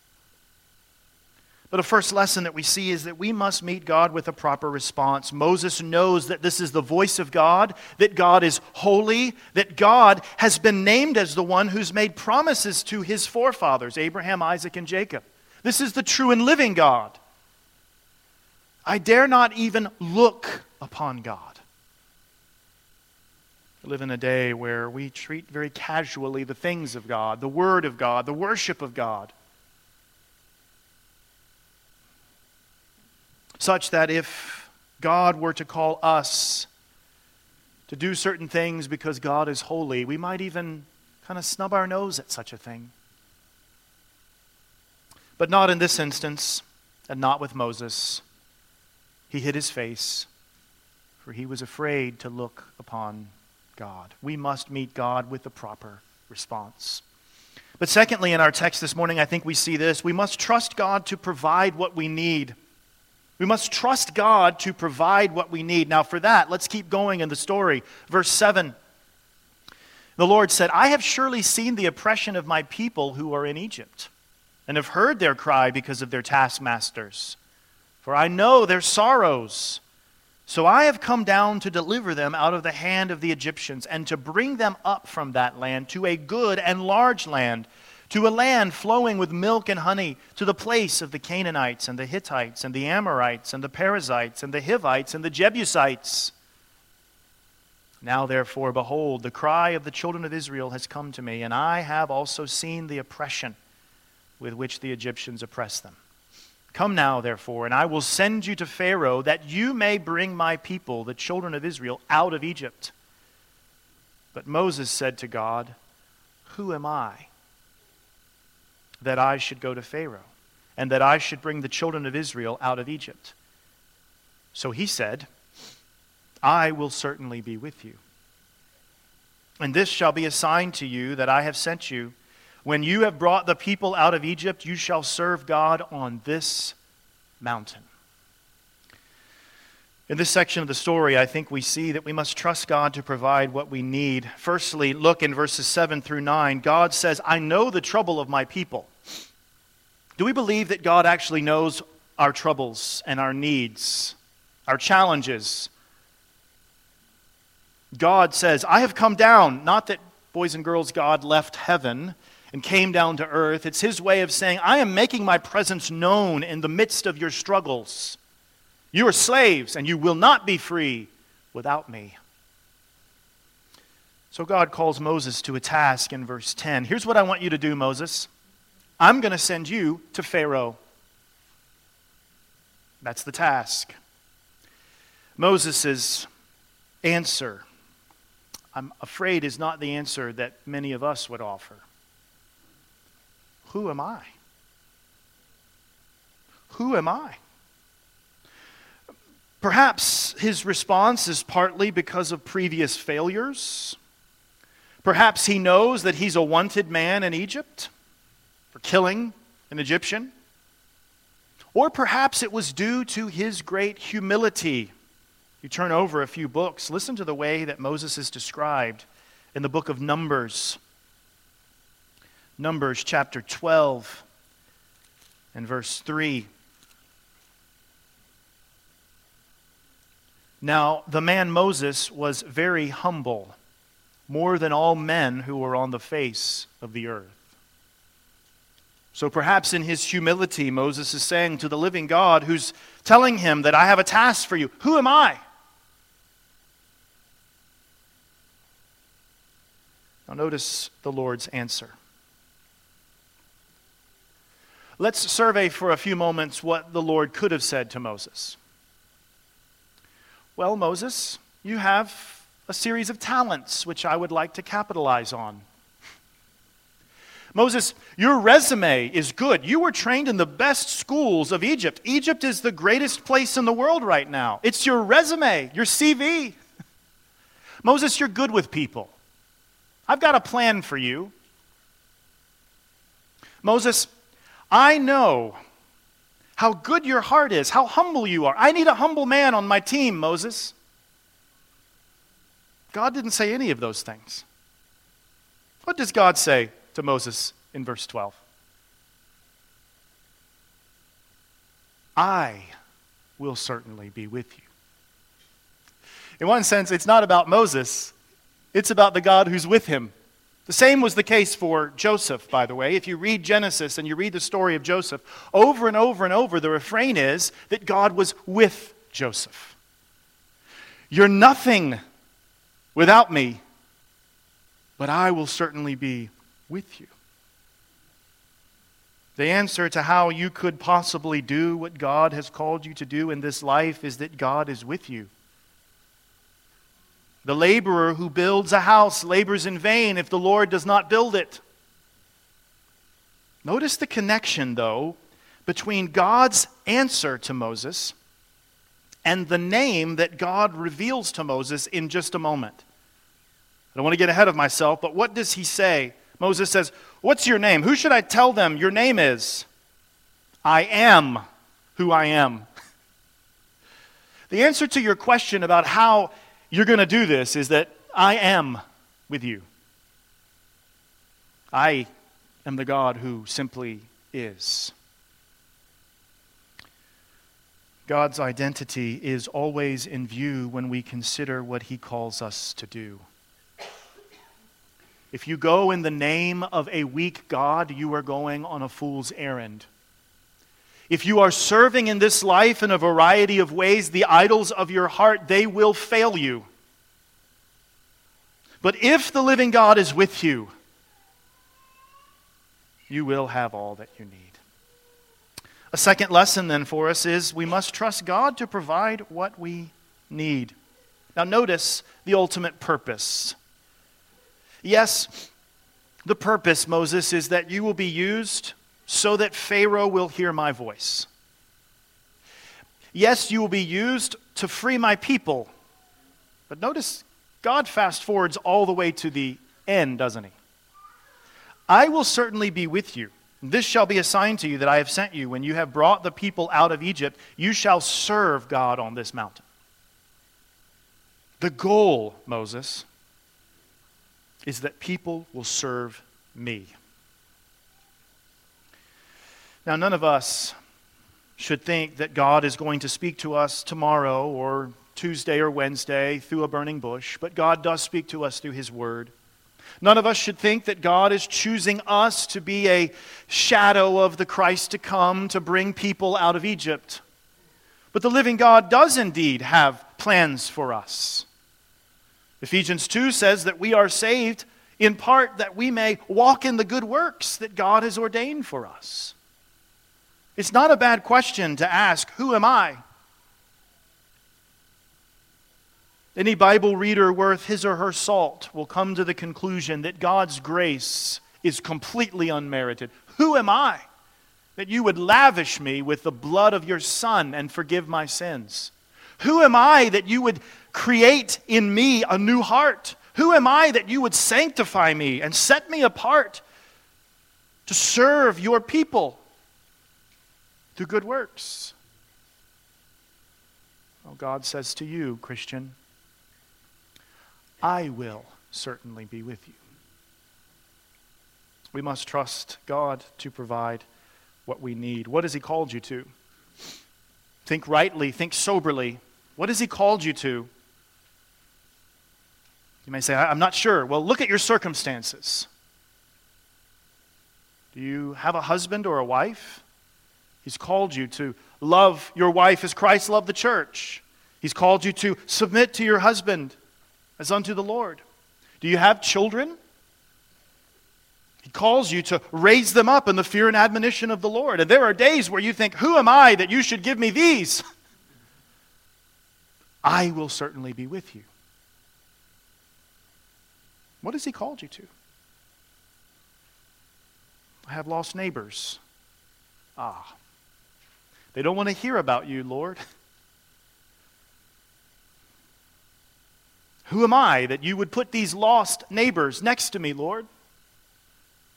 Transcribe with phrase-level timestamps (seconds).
[1.70, 4.32] But a first lesson that we see is that we must meet God with a
[4.32, 5.32] proper response.
[5.32, 10.22] Moses knows that this is the voice of God, that God is holy, that God
[10.38, 14.86] has been named as the one who's made promises to his forefathers, Abraham, Isaac, and
[14.88, 15.22] Jacob.
[15.62, 17.16] This is the true and living God.
[18.84, 21.60] I dare not even look upon God.
[23.84, 27.48] We live in a day where we treat very casually the things of God, the
[27.48, 29.32] Word of God, the worship of God.
[33.60, 34.68] Such that if
[35.00, 36.66] God were to call us
[37.86, 40.86] to do certain things because God is holy, we might even
[41.26, 42.90] kind of snub our nose at such a thing.
[45.38, 46.62] But not in this instance,
[47.10, 48.22] and not with Moses.
[49.28, 50.26] He hid his face,
[51.18, 53.28] for he was afraid to look upon
[53.74, 54.14] God.
[54.22, 57.02] We must meet God with the proper response.
[57.80, 60.04] But secondly, in our text this morning, I think we see this.
[60.04, 62.54] We must trust God to provide what we need.
[63.40, 65.88] We must trust God to provide what we need.
[65.88, 67.82] Now, for that, let's keep going in the story.
[68.10, 68.74] Verse 7
[70.16, 73.56] The Lord said, I have surely seen the oppression of my people who are in
[73.56, 74.10] Egypt,
[74.68, 77.38] and have heard their cry because of their taskmasters.
[78.02, 79.80] For I know their sorrows.
[80.44, 83.86] So I have come down to deliver them out of the hand of the Egyptians,
[83.86, 87.66] and to bring them up from that land to a good and large land
[88.10, 91.98] to a land flowing with milk and honey, to the place of the Canaanites and
[91.98, 96.32] the Hittites and the Amorites and the Perizzites and the Hivites and the Jebusites.
[98.02, 101.54] Now, therefore, behold, the cry of the children of Israel has come to me, and
[101.54, 103.56] I have also seen the oppression
[104.40, 105.96] with which the Egyptians oppress them.
[106.72, 110.56] Come now, therefore, and I will send you to Pharaoh, that you may bring my
[110.56, 112.90] people, the children of Israel, out of Egypt.
[114.32, 115.74] But Moses said to God,
[116.56, 117.26] Who am I?
[119.02, 120.24] That I should go to Pharaoh
[120.76, 123.34] and that I should bring the children of Israel out of Egypt.
[124.52, 125.26] So he said,
[126.42, 127.94] I will certainly be with you.
[129.60, 132.14] And this shall be a sign to you that I have sent you.
[132.64, 136.74] When you have brought the people out of Egypt, you shall serve God on this
[137.40, 137.82] mountain.
[140.08, 142.94] In this section of the story, I think we see that we must trust God
[142.94, 144.28] to provide what we need.
[144.36, 146.58] Firstly, look in verses 7 through 9.
[146.60, 148.88] God says, I know the trouble of my people.
[150.16, 151.82] Do we believe that God actually knows
[152.18, 154.14] our troubles and our needs,
[154.68, 155.70] our challenges?
[157.96, 159.98] God says, I have come down, not that
[160.32, 162.14] boys and girls, God left heaven
[162.52, 163.66] and came down to earth.
[163.66, 167.18] It's his way of saying, I am making my presence known in the midst of
[167.18, 168.18] your struggles.
[168.92, 171.08] You are slaves, and you will not be free
[171.52, 172.16] without me.
[174.32, 176.84] So God calls Moses to a task in verse 10.
[176.84, 178.28] Here's what I want you to do, Moses
[179.02, 180.76] I'm going to send you to Pharaoh.
[183.00, 183.94] That's the task.
[185.38, 186.26] Moses'
[187.02, 187.62] answer,
[188.74, 191.76] I'm afraid, is not the answer that many of us would offer.
[193.68, 194.20] Who am I?
[196.72, 197.36] Who am I?
[199.62, 203.96] Perhaps his response is partly because of previous failures.
[205.02, 207.88] Perhaps he knows that he's a wanted man in Egypt
[208.80, 209.32] for killing
[209.70, 210.32] an Egyptian.
[211.74, 214.90] Or perhaps it was due to his great humility.
[215.62, 219.04] You turn over a few books, listen to the way that Moses is described
[219.54, 220.78] in the book of Numbers.
[222.58, 224.22] Numbers chapter 12
[225.54, 226.46] and verse 3.
[230.62, 233.54] Now, the man Moses was very humble,
[234.28, 237.39] more than all men who were on the face of the earth.
[239.12, 242.72] So perhaps in his humility, Moses is saying to the living God, who's
[243.04, 245.38] telling him that I have a task for you, Who am I?
[250.28, 251.90] Now, notice the Lord's answer.
[254.96, 258.56] Let's survey for a few moments what the Lord could have said to Moses.
[260.56, 265.62] Well, Moses, you have a series of talents which I would like to capitalize on.
[267.52, 269.64] Moses, your resume is good.
[269.64, 272.00] You were trained in the best schools of Egypt.
[272.04, 274.60] Egypt is the greatest place in the world right now.
[274.62, 276.52] It's your resume, your CV.
[277.82, 279.10] Moses, you're good with people.
[280.06, 281.32] I've got a plan for you.
[283.62, 284.06] Moses,
[284.70, 285.56] I know
[286.54, 288.54] how good your heart is, how humble you are.
[288.56, 290.72] I need a humble man on my team, Moses.
[292.92, 294.44] God didn't say any of those things.
[295.84, 298.34] What does God say to Moses in verse 12?
[302.16, 302.64] I
[303.38, 304.64] will certainly be with you.
[306.40, 308.12] In one sense, it's not about Moses,
[308.72, 310.12] it's about the God who's with him.
[310.66, 312.94] The same was the case for Joseph, by the way.
[312.94, 315.20] If you read Genesis and you read the story of Joseph,
[315.52, 319.74] over and over and over, the refrain is that God was with Joseph.
[321.08, 321.98] You're nothing
[322.94, 323.60] without me,
[324.96, 326.30] but I will certainly be
[326.70, 327.08] with you.
[329.36, 333.30] The answer to how you could possibly do what God has called you to do
[333.30, 335.28] in this life is that God is with you.
[337.44, 341.34] The laborer who builds a house labors in vain if the Lord does not build
[341.34, 341.60] it.
[343.64, 345.16] Notice the connection, though,
[345.64, 348.12] between God's answer to Moses
[349.24, 352.84] and the name that God reveals to Moses in just a moment.
[353.94, 356.14] I don't want to get ahead of myself, but what does he say?
[356.40, 357.82] Moses says, What's your name?
[357.82, 359.66] Who should I tell them your name is?
[360.64, 361.38] I am
[361.96, 362.66] who I am.
[364.48, 366.32] The answer to your question about how
[366.70, 368.78] you're going to do this is that I am
[369.28, 369.62] with you.
[371.72, 372.06] I
[372.66, 374.00] am the God who simply
[374.32, 374.92] is.
[378.08, 383.20] God's identity is always in view when we consider what he calls us to do.
[385.32, 388.88] If you go in the name of a weak God, you are going on a
[388.88, 389.86] fool's errand.
[391.08, 394.90] If you are serving in this life in a variety of ways, the idols of
[394.90, 396.64] your heart, they will fail you.
[398.82, 400.68] But if the living God is with you,
[403.08, 404.34] you will have all that you need.
[405.92, 409.90] A second lesson, then, for us is we must trust God to provide what we
[410.30, 410.74] need.
[411.36, 413.56] Now, notice the ultimate purpose.
[414.82, 415.50] Yes,
[416.24, 418.72] the purpose, Moses, is that you will be used
[419.06, 421.26] so that Pharaoh will hear my voice.
[423.12, 425.68] Yes, you will be used to free my people.
[426.68, 427.24] But notice,
[427.62, 429.56] God fast forwards all the way to the
[429.88, 430.50] end, doesn't he?
[431.88, 433.30] I will certainly be with you.
[433.62, 435.50] This shall be a sign to you that I have sent you.
[435.50, 439.34] When you have brought the people out of Egypt, you shall serve God on this
[439.34, 439.64] mountain.
[441.58, 443.04] The goal, Moses,
[444.66, 446.22] is that people will serve
[446.54, 446.86] me.
[449.86, 450.74] Now, none of us
[451.56, 456.38] should think that God is going to speak to us tomorrow or Tuesday or Wednesday
[456.38, 459.30] through a burning bush, but God does speak to us through His Word.
[460.00, 463.12] None of us should think that God is choosing us to be a
[463.46, 467.20] shadow of the Christ to come to bring people out of Egypt.
[468.12, 471.44] But the living God does indeed have plans for us.
[472.62, 474.64] Ephesians 2 says that we are saved
[474.98, 478.86] in part that we may walk in the good works that God has ordained for
[478.86, 479.34] us.
[480.56, 482.98] It's not a bad question to ask, Who am I?
[486.36, 490.60] Any Bible reader worth his or her salt will come to the conclusion that God's
[490.60, 493.10] grace is completely unmerited.
[493.38, 494.00] Who am I
[494.76, 498.92] that you would lavish me with the blood of your Son and forgive my sins?
[499.40, 500.60] Who am I that you would
[500.92, 503.14] create in me a new heart?
[503.34, 506.60] Who am I that you would sanctify me and set me apart
[507.86, 509.38] to serve your people
[510.96, 511.94] through good works?
[514.24, 515.94] Well, God says to you, Christian,
[517.82, 519.74] I will certainly be with you.
[521.92, 524.04] We must trust God to provide
[524.66, 525.26] what we need.
[525.26, 526.24] What has He called you to?
[527.66, 529.18] Think rightly, think soberly.
[529.56, 530.68] What has He called you to?
[533.10, 534.06] You may say, I'm not sure.
[534.06, 535.66] Well, look at your circumstances.
[537.92, 539.82] Do you have a husband or a wife?
[540.62, 544.22] He's called you to love your wife as Christ loved the church.
[544.60, 546.76] He's called you to submit to your husband
[547.40, 548.20] as unto the Lord.
[548.78, 549.76] Do you have children?
[551.62, 554.78] He calls you to raise them up in the fear and admonition of the Lord.
[554.78, 557.30] And there are days where you think, Who am I that you should give me
[557.30, 557.82] these?
[560.04, 561.42] I will certainly be with you.
[564.22, 565.06] What has He called you to?
[567.88, 568.98] I have lost neighbors.
[569.98, 570.34] Ah,
[571.52, 572.98] they don't want to hear about you, Lord.
[577.06, 580.46] Who am I that you would put these lost neighbors next to me, Lord?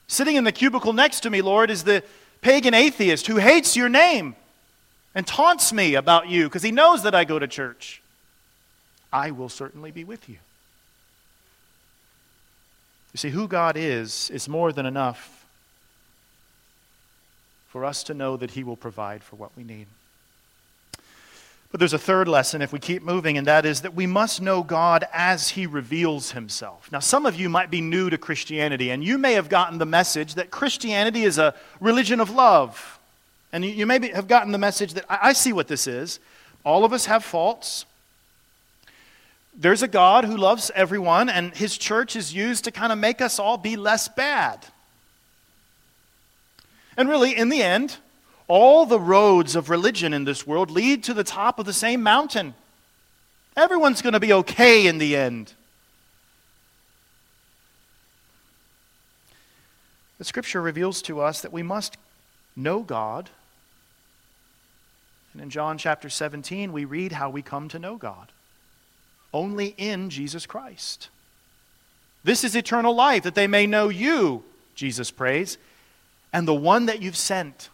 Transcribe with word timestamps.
Sitting 0.06 0.36
in 0.36 0.44
the 0.44 0.52
cubicle 0.52 0.92
next 0.92 1.20
to 1.20 1.30
me, 1.30 1.42
Lord, 1.42 1.70
is 1.70 1.82
the 1.82 2.04
pagan 2.40 2.74
atheist 2.74 3.26
who 3.26 3.36
hates 3.36 3.74
your 3.74 3.88
name 3.88 4.36
and 5.14 5.26
taunts 5.26 5.72
me 5.72 5.96
about 5.96 6.28
you 6.28 6.44
because 6.44 6.62
he 6.62 6.70
knows 6.70 7.02
that 7.02 7.14
I 7.16 7.24
go 7.24 7.40
to 7.40 7.48
church. 7.48 8.00
I 9.12 9.32
will 9.32 9.48
certainly 9.48 9.90
be 9.90 10.04
with 10.04 10.28
you. 10.28 10.36
You 13.14 13.18
see, 13.18 13.30
who 13.30 13.46
God 13.46 13.76
is 13.76 14.28
is 14.30 14.48
more 14.48 14.72
than 14.72 14.86
enough 14.86 15.46
for 17.68 17.84
us 17.84 18.02
to 18.04 18.14
know 18.14 18.36
that 18.36 18.50
He 18.50 18.64
will 18.64 18.76
provide 18.76 19.22
for 19.22 19.36
what 19.36 19.52
we 19.56 19.62
need. 19.62 19.86
But 21.70 21.78
there's 21.78 21.92
a 21.92 21.98
third 21.98 22.26
lesson 22.26 22.60
if 22.60 22.72
we 22.72 22.80
keep 22.80 23.02
moving, 23.02 23.38
and 23.38 23.46
that 23.46 23.64
is 23.64 23.82
that 23.82 23.94
we 23.94 24.06
must 24.06 24.42
know 24.42 24.64
God 24.64 25.06
as 25.12 25.50
He 25.50 25.64
reveals 25.64 26.32
Himself. 26.32 26.90
Now, 26.90 26.98
some 26.98 27.24
of 27.24 27.36
you 27.36 27.48
might 27.48 27.70
be 27.70 27.80
new 27.80 28.10
to 28.10 28.18
Christianity, 28.18 28.90
and 28.90 29.02
you 29.04 29.16
may 29.16 29.34
have 29.34 29.48
gotten 29.48 29.78
the 29.78 29.86
message 29.86 30.34
that 30.34 30.50
Christianity 30.50 31.22
is 31.22 31.38
a 31.38 31.54
religion 31.78 32.18
of 32.18 32.30
love. 32.30 32.98
And 33.52 33.64
you, 33.64 33.86
may 33.86 34.08
have 34.08 34.26
gotten 34.26 34.50
the 34.50 34.58
message 34.58 34.94
that 34.94 35.04
I, 35.08 35.28
I 35.28 35.32
see 35.34 35.52
what 35.52 35.68
this 35.68 35.86
is. 35.86 36.18
All 36.64 36.84
of 36.84 36.92
us 36.92 37.06
have 37.06 37.24
faults. 37.24 37.86
There's 39.56 39.82
a 39.82 39.88
God 39.88 40.24
who 40.24 40.36
loves 40.36 40.70
everyone, 40.74 41.28
and 41.28 41.54
his 41.54 41.78
church 41.78 42.16
is 42.16 42.34
used 42.34 42.64
to 42.64 42.72
kind 42.72 42.92
of 42.92 42.98
make 42.98 43.20
us 43.20 43.38
all 43.38 43.56
be 43.56 43.76
less 43.76 44.08
bad. 44.08 44.66
And 46.96 47.08
really, 47.08 47.36
in 47.36 47.50
the 47.50 47.62
end, 47.62 47.96
all 48.48 48.84
the 48.84 48.98
roads 48.98 49.54
of 49.54 49.70
religion 49.70 50.12
in 50.12 50.24
this 50.24 50.46
world 50.46 50.70
lead 50.70 51.04
to 51.04 51.14
the 51.14 51.24
top 51.24 51.58
of 51.58 51.66
the 51.66 51.72
same 51.72 52.02
mountain. 52.02 52.54
Everyone's 53.56 54.02
going 54.02 54.12
to 54.12 54.20
be 54.20 54.32
okay 54.32 54.86
in 54.86 54.98
the 54.98 55.16
end. 55.16 55.52
The 60.18 60.24
scripture 60.24 60.60
reveals 60.60 61.00
to 61.02 61.20
us 61.20 61.42
that 61.42 61.52
we 61.52 61.62
must 61.62 61.96
know 62.56 62.80
God. 62.80 63.30
And 65.32 65.42
in 65.42 65.50
John 65.50 65.78
chapter 65.78 66.08
17, 66.08 66.72
we 66.72 66.84
read 66.84 67.12
how 67.12 67.30
we 67.30 67.42
come 67.42 67.68
to 67.68 67.78
know 67.78 67.96
God 67.96 68.30
only 69.34 69.74
in 69.76 70.08
Jesus 70.08 70.46
Christ. 70.46 71.10
This 72.22 72.44
is 72.44 72.56
eternal 72.56 72.94
life, 72.94 73.24
that 73.24 73.34
they 73.34 73.46
may 73.46 73.66
know 73.66 73.90
you, 73.90 74.42
Jesus 74.74 75.10
prays, 75.10 75.58
and 76.32 76.48
the 76.48 76.54
one 76.54 76.86
that 76.86 77.02
you've 77.02 77.16
sent. 77.16 77.68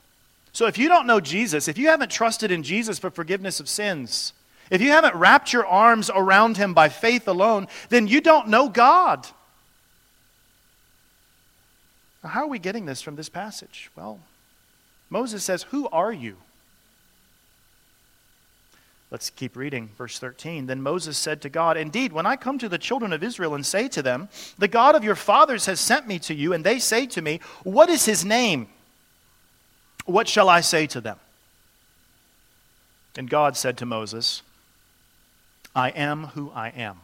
So 0.52 0.66
if 0.66 0.76
you 0.76 0.88
don't 0.88 1.06
know 1.06 1.20
Jesus, 1.20 1.68
if 1.68 1.78
you 1.78 1.88
haven't 1.88 2.10
trusted 2.10 2.50
in 2.50 2.64
Jesus 2.64 2.98
for 2.98 3.10
forgiveness 3.10 3.60
of 3.60 3.68
sins, 3.68 4.32
if 4.70 4.80
you 4.80 4.90
haven't 4.90 5.14
wrapped 5.14 5.52
your 5.52 5.66
arms 5.66 6.10
around 6.12 6.56
him 6.56 6.74
by 6.74 6.88
faith 6.88 7.28
alone, 7.28 7.68
then 7.90 8.08
you 8.08 8.20
don't 8.20 8.48
know 8.48 8.68
God. 8.68 9.26
Now, 12.24 12.30
how 12.30 12.42
are 12.42 12.48
we 12.48 12.58
getting 12.58 12.86
this 12.86 13.02
from 13.02 13.16
this 13.16 13.28
passage? 13.28 13.90
Well, 13.96 14.18
Moses 15.08 15.44
says, 15.44 15.64
Who 15.64 15.88
are 15.88 16.12
you? 16.12 16.36
Let's 19.10 19.30
keep 19.30 19.56
reading. 19.56 19.90
Verse 19.98 20.18
13. 20.18 20.66
Then 20.66 20.82
Moses 20.82 21.18
said 21.18 21.42
to 21.42 21.48
God, 21.48 21.76
Indeed, 21.76 22.12
when 22.12 22.26
I 22.26 22.36
come 22.36 22.58
to 22.58 22.68
the 22.68 22.78
children 22.78 23.12
of 23.12 23.24
Israel 23.24 23.54
and 23.54 23.66
say 23.66 23.88
to 23.88 24.02
them, 24.02 24.28
The 24.58 24.68
God 24.68 24.94
of 24.94 25.02
your 25.02 25.16
fathers 25.16 25.66
has 25.66 25.80
sent 25.80 26.06
me 26.06 26.18
to 26.20 26.34
you, 26.34 26.52
and 26.52 26.64
they 26.64 26.78
say 26.78 27.06
to 27.06 27.22
me, 27.22 27.40
What 27.64 27.88
is 27.88 28.04
his 28.04 28.24
name? 28.24 28.68
What 30.04 30.28
shall 30.28 30.48
I 30.48 30.60
say 30.60 30.86
to 30.88 31.00
them? 31.00 31.18
And 33.16 33.28
God 33.28 33.56
said 33.56 33.76
to 33.78 33.86
Moses, 33.86 34.42
I 35.74 35.90
am 35.90 36.26
who 36.26 36.52
I 36.54 36.68
am. 36.68 37.00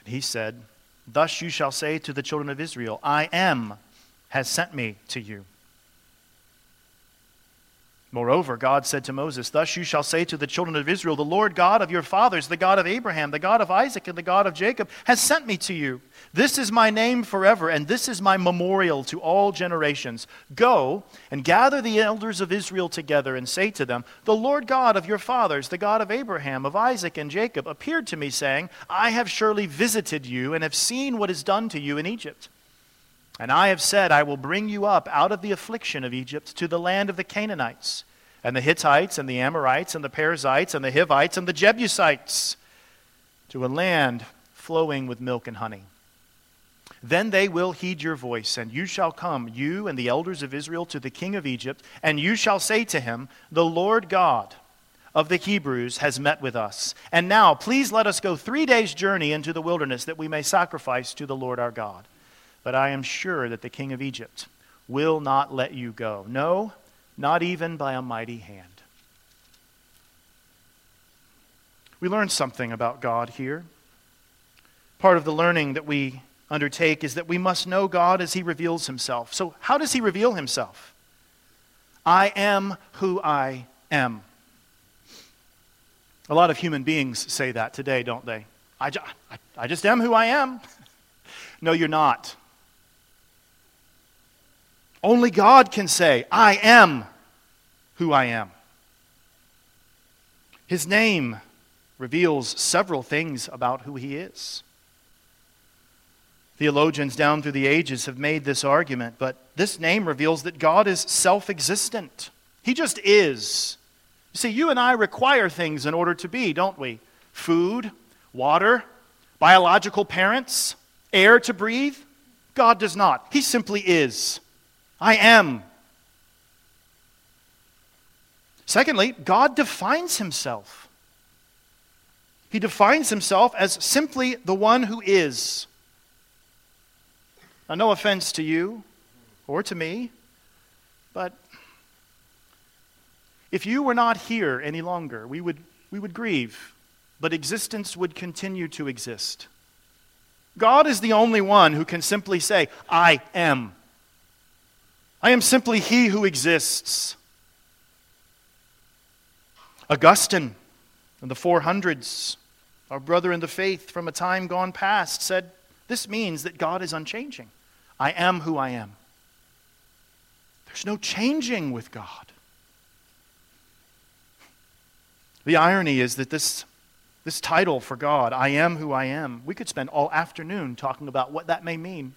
And 0.00 0.12
he 0.12 0.20
said, 0.20 0.62
Thus 1.06 1.40
you 1.40 1.48
shall 1.48 1.70
say 1.70 1.98
to 2.00 2.12
the 2.12 2.22
children 2.22 2.48
of 2.48 2.60
Israel, 2.60 2.98
I 3.02 3.28
am 3.32 3.74
has 4.30 4.48
sent 4.48 4.74
me 4.74 4.96
to 5.08 5.20
you. 5.20 5.44
Moreover, 8.14 8.56
God 8.56 8.86
said 8.86 9.02
to 9.04 9.12
Moses, 9.12 9.50
Thus 9.50 9.76
you 9.76 9.82
shall 9.82 10.04
say 10.04 10.24
to 10.26 10.36
the 10.36 10.46
children 10.46 10.76
of 10.76 10.88
Israel, 10.88 11.16
The 11.16 11.24
Lord 11.24 11.56
God 11.56 11.82
of 11.82 11.90
your 11.90 12.04
fathers, 12.04 12.46
the 12.46 12.56
God 12.56 12.78
of 12.78 12.86
Abraham, 12.86 13.32
the 13.32 13.40
God 13.40 13.60
of 13.60 13.72
Isaac, 13.72 14.06
and 14.06 14.16
the 14.16 14.22
God 14.22 14.46
of 14.46 14.54
Jacob, 14.54 14.88
has 15.06 15.20
sent 15.20 15.48
me 15.48 15.56
to 15.56 15.74
you. 15.74 16.00
This 16.32 16.56
is 16.56 16.70
my 16.70 16.90
name 16.90 17.24
forever, 17.24 17.68
and 17.68 17.88
this 17.88 18.08
is 18.08 18.22
my 18.22 18.36
memorial 18.36 19.02
to 19.02 19.18
all 19.18 19.50
generations. 19.50 20.28
Go 20.54 21.02
and 21.32 21.42
gather 21.42 21.82
the 21.82 21.98
elders 21.98 22.40
of 22.40 22.52
Israel 22.52 22.88
together, 22.88 23.34
and 23.34 23.48
say 23.48 23.72
to 23.72 23.84
them, 23.84 24.04
The 24.26 24.36
Lord 24.36 24.68
God 24.68 24.96
of 24.96 25.06
your 25.06 25.18
fathers, 25.18 25.66
the 25.66 25.76
God 25.76 26.00
of 26.00 26.12
Abraham, 26.12 26.64
of 26.64 26.76
Isaac, 26.76 27.18
and 27.18 27.32
Jacob, 27.32 27.66
appeared 27.66 28.06
to 28.06 28.16
me, 28.16 28.30
saying, 28.30 28.70
I 28.88 29.10
have 29.10 29.28
surely 29.28 29.66
visited 29.66 30.24
you, 30.24 30.54
and 30.54 30.62
have 30.62 30.76
seen 30.76 31.18
what 31.18 31.30
is 31.30 31.42
done 31.42 31.68
to 31.70 31.80
you 31.80 31.98
in 31.98 32.06
Egypt. 32.06 32.48
And 33.38 33.50
I 33.50 33.68
have 33.68 33.82
said, 33.82 34.12
I 34.12 34.22
will 34.22 34.36
bring 34.36 34.68
you 34.68 34.84
up 34.84 35.08
out 35.10 35.32
of 35.32 35.42
the 35.42 35.50
affliction 35.50 36.04
of 36.04 36.14
Egypt 36.14 36.56
to 36.56 36.68
the 36.68 36.78
land 36.78 37.10
of 37.10 37.16
the 37.16 37.24
Canaanites, 37.24 38.04
and 38.44 38.54
the 38.54 38.60
Hittites, 38.60 39.18
and 39.18 39.28
the 39.28 39.40
Amorites, 39.40 39.94
and 39.94 40.04
the 40.04 40.10
Perizzites, 40.10 40.74
and 40.74 40.84
the 40.84 40.92
Hivites, 40.92 41.36
and 41.36 41.48
the 41.48 41.52
Jebusites, 41.52 42.56
to 43.48 43.64
a 43.64 43.66
land 43.66 44.24
flowing 44.52 45.06
with 45.06 45.20
milk 45.20 45.48
and 45.48 45.56
honey. 45.56 45.82
Then 47.02 47.30
they 47.30 47.48
will 47.48 47.72
heed 47.72 48.02
your 48.02 48.16
voice, 48.16 48.56
and 48.56 48.72
you 48.72 48.86
shall 48.86 49.12
come, 49.12 49.50
you 49.52 49.88
and 49.88 49.98
the 49.98 50.08
elders 50.08 50.42
of 50.42 50.54
Israel, 50.54 50.86
to 50.86 51.00
the 51.00 51.10
king 51.10 51.34
of 51.34 51.46
Egypt, 51.46 51.82
and 52.02 52.20
you 52.20 52.36
shall 52.36 52.60
say 52.60 52.84
to 52.84 53.00
him, 53.00 53.28
The 53.50 53.64
Lord 53.64 54.08
God 54.08 54.54
of 55.14 55.28
the 55.28 55.36
Hebrews 55.36 55.98
has 55.98 56.18
met 56.18 56.40
with 56.40 56.56
us. 56.56 56.94
And 57.12 57.28
now, 57.28 57.54
please 57.54 57.92
let 57.92 58.06
us 58.06 58.20
go 58.20 58.36
three 58.36 58.64
days' 58.64 58.94
journey 58.94 59.32
into 59.32 59.52
the 59.52 59.62
wilderness 59.62 60.04
that 60.04 60.18
we 60.18 60.28
may 60.28 60.42
sacrifice 60.42 61.12
to 61.14 61.26
the 61.26 61.36
Lord 61.36 61.58
our 61.58 61.70
God. 61.70 62.06
But 62.64 62.74
I 62.74 62.88
am 62.88 63.02
sure 63.02 63.48
that 63.48 63.62
the 63.62 63.68
king 63.68 63.92
of 63.92 64.02
Egypt 64.02 64.48
will 64.88 65.20
not 65.20 65.54
let 65.54 65.72
you 65.72 65.92
go. 65.92 66.26
No, 66.28 66.72
not 67.16 67.42
even 67.42 67.76
by 67.76 67.92
a 67.92 68.02
mighty 68.02 68.38
hand. 68.38 68.68
We 72.00 72.08
learn 72.08 72.28
something 72.28 72.72
about 72.72 73.00
God 73.00 73.30
here. 73.30 73.64
Part 74.98 75.16
of 75.16 75.24
the 75.24 75.32
learning 75.32 75.74
that 75.74 75.86
we 75.86 76.22
undertake 76.50 77.04
is 77.04 77.14
that 77.14 77.28
we 77.28 77.38
must 77.38 77.66
know 77.66 77.88
God 77.88 78.20
as 78.20 78.32
he 78.32 78.42
reveals 78.42 78.86
himself. 78.86 79.32
So, 79.32 79.54
how 79.60 79.78
does 79.78 79.92
he 79.92 80.00
reveal 80.00 80.34
himself? 80.34 80.94
I 82.04 82.32
am 82.36 82.76
who 82.92 83.20
I 83.22 83.66
am. 83.90 84.22
A 86.28 86.34
lot 86.34 86.50
of 86.50 86.58
human 86.58 86.82
beings 86.82 87.30
say 87.32 87.52
that 87.52 87.74
today, 87.74 88.02
don't 88.02 88.24
they? 88.24 88.46
I, 88.80 88.90
I, 89.30 89.38
I 89.56 89.66
just 89.66 89.84
am 89.84 90.00
who 90.00 90.12
I 90.14 90.26
am. 90.26 90.60
no, 91.60 91.72
you're 91.72 91.88
not. 91.88 92.36
Only 95.04 95.30
God 95.30 95.70
can 95.70 95.86
say, 95.86 96.24
I 96.32 96.58
am 96.62 97.04
who 97.96 98.14
I 98.14 98.24
am. 98.24 98.50
His 100.66 100.86
name 100.86 101.36
reveals 101.98 102.48
several 102.58 103.02
things 103.02 103.46
about 103.52 103.82
who 103.82 103.96
he 103.96 104.16
is. 104.16 104.62
Theologians 106.56 107.16
down 107.16 107.42
through 107.42 107.52
the 107.52 107.66
ages 107.66 108.06
have 108.06 108.16
made 108.16 108.44
this 108.44 108.64
argument, 108.64 109.16
but 109.18 109.36
this 109.56 109.78
name 109.78 110.08
reveals 110.08 110.44
that 110.44 110.58
God 110.58 110.86
is 110.86 111.00
self 111.00 111.50
existent. 111.50 112.30
He 112.62 112.72
just 112.72 112.98
is. 113.00 113.76
You 114.32 114.38
see, 114.38 114.48
you 114.48 114.70
and 114.70 114.80
I 114.80 114.92
require 114.92 115.50
things 115.50 115.84
in 115.84 115.92
order 115.92 116.14
to 116.14 116.28
be, 116.28 116.54
don't 116.54 116.78
we? 116.78 116.98
Food, 117.34 117.90
water, 118.32 118.84
biological 119.38 120.06
parents, 120.06 120.76
air 121.12 121.38
to 121.40 121.52
breathe. 121.52 121.96
God 122.54 122.78
does 122.78 122.96
not. 122.96 123.26
He 123.30 123.42
simply 123.42 123.82
is. 123.82 124.40
I 125.00 125.16
am. 125.16 125.62
Secondly, 128.66 129.12
God 129.12 129.56
defines 129.56 130.18
himself. 130.18 130.88
He 132.50 132.58
defines 132.58 133.10
himself 133.10 133.54
as 133.58 133.82
simply 133.84 134.36
the 134.36 134.54
one 134.54 134.84
who 134.84 135.02
is. 135.04 135.66
Now, 137.68 137.74
no 137.74 137.90
offense 137.90 138.32
to 138.32 138.42
you 138.42 138.82
or 139.46 139.62
to 139.64 139.74
me, 139.74 140.10
but 141.12 141.32
if 143.50 143.66
you 143.66 143.82
were 143.82 143.94
not 143.94 144.16
here 144.16 144.60
any 144.62 144.82
longer, 144.82 145.26
we 145.26 145.40
would, 145.40 145.58
we 145.90 145.98
would 145.98 146.14
grieve, 146.14 146.74
but 147.20 147.32
existence 147.32 147.96
would 147.96 148.14
continue 148.14 148.68
to 148.68 148.88
exist. 148.88 149.48
God 150.58 150.86
is 150.86 151.00
the 151.00 151.12
only 151.12 151.40
one 151.40 151.72
who 151.72 151.84
can 151.84 152.02
simply 152.02 152.40
say, 152.40 152.68
I 152.88 153.20
am. 153.34 153.74
I 155.24 155.30
am 155.30 155.40
simply 155.40 155.80
He 155.80 156.08
who 156.08 156.26
exists. 156.26 157.16
Augustine 159.88 160.54
in 161.22 161.28
the 161.28 161.34
400s, 161.34 162.36
our 162.90 163.00
brother 163.00 163.32
in 163.32 163.40
the 163.40 163.48
faith 163.48 163.90
from 163.90 164.06
a 164.06 164.12
time 164.12 164.46
gone 164.48 164.70
past, 164.70 165.22
said, 165.22 165.50
This 165.88 166.10
means 166.10 166.42
that 166.42 166.58
God 166.58 166.82
is 166.82 166.92
unchanging. 166.92 167.50
I 167.98 168.10
am 168.10 168.40
who 168.40 168.58
I 168.58 168.68
am. 168.68 168.96
There's 170.66 170.84
no 170.84 170.98
changing 170.98 171.72
with 171.72 171.90
God. 171.90 172.26
The 175.46 175.56
irony 175.56 176.00
is 176.00 176.16
that 176.16 176.28
this, 176.28 176.66
this 177.24 177.40
title 177.40 177.80
for 177.80 177.96
God, 177.96 178.34
I 178.34 178.48
am 178.48 178.76
who 178.76 178.92
I 178.92 179.06
am, 179.06 179.40
we 179.46 179.54
could 179.54 179.70
spend 179.70 179.88
all 179.88 180.10
afternoon 180.12 180.76
talking 180.76 181.08
about 181.08 181.32
what 181.32 181.46
that 181.46 181.64
may 181.64 181.78
mean. 181.78 182.14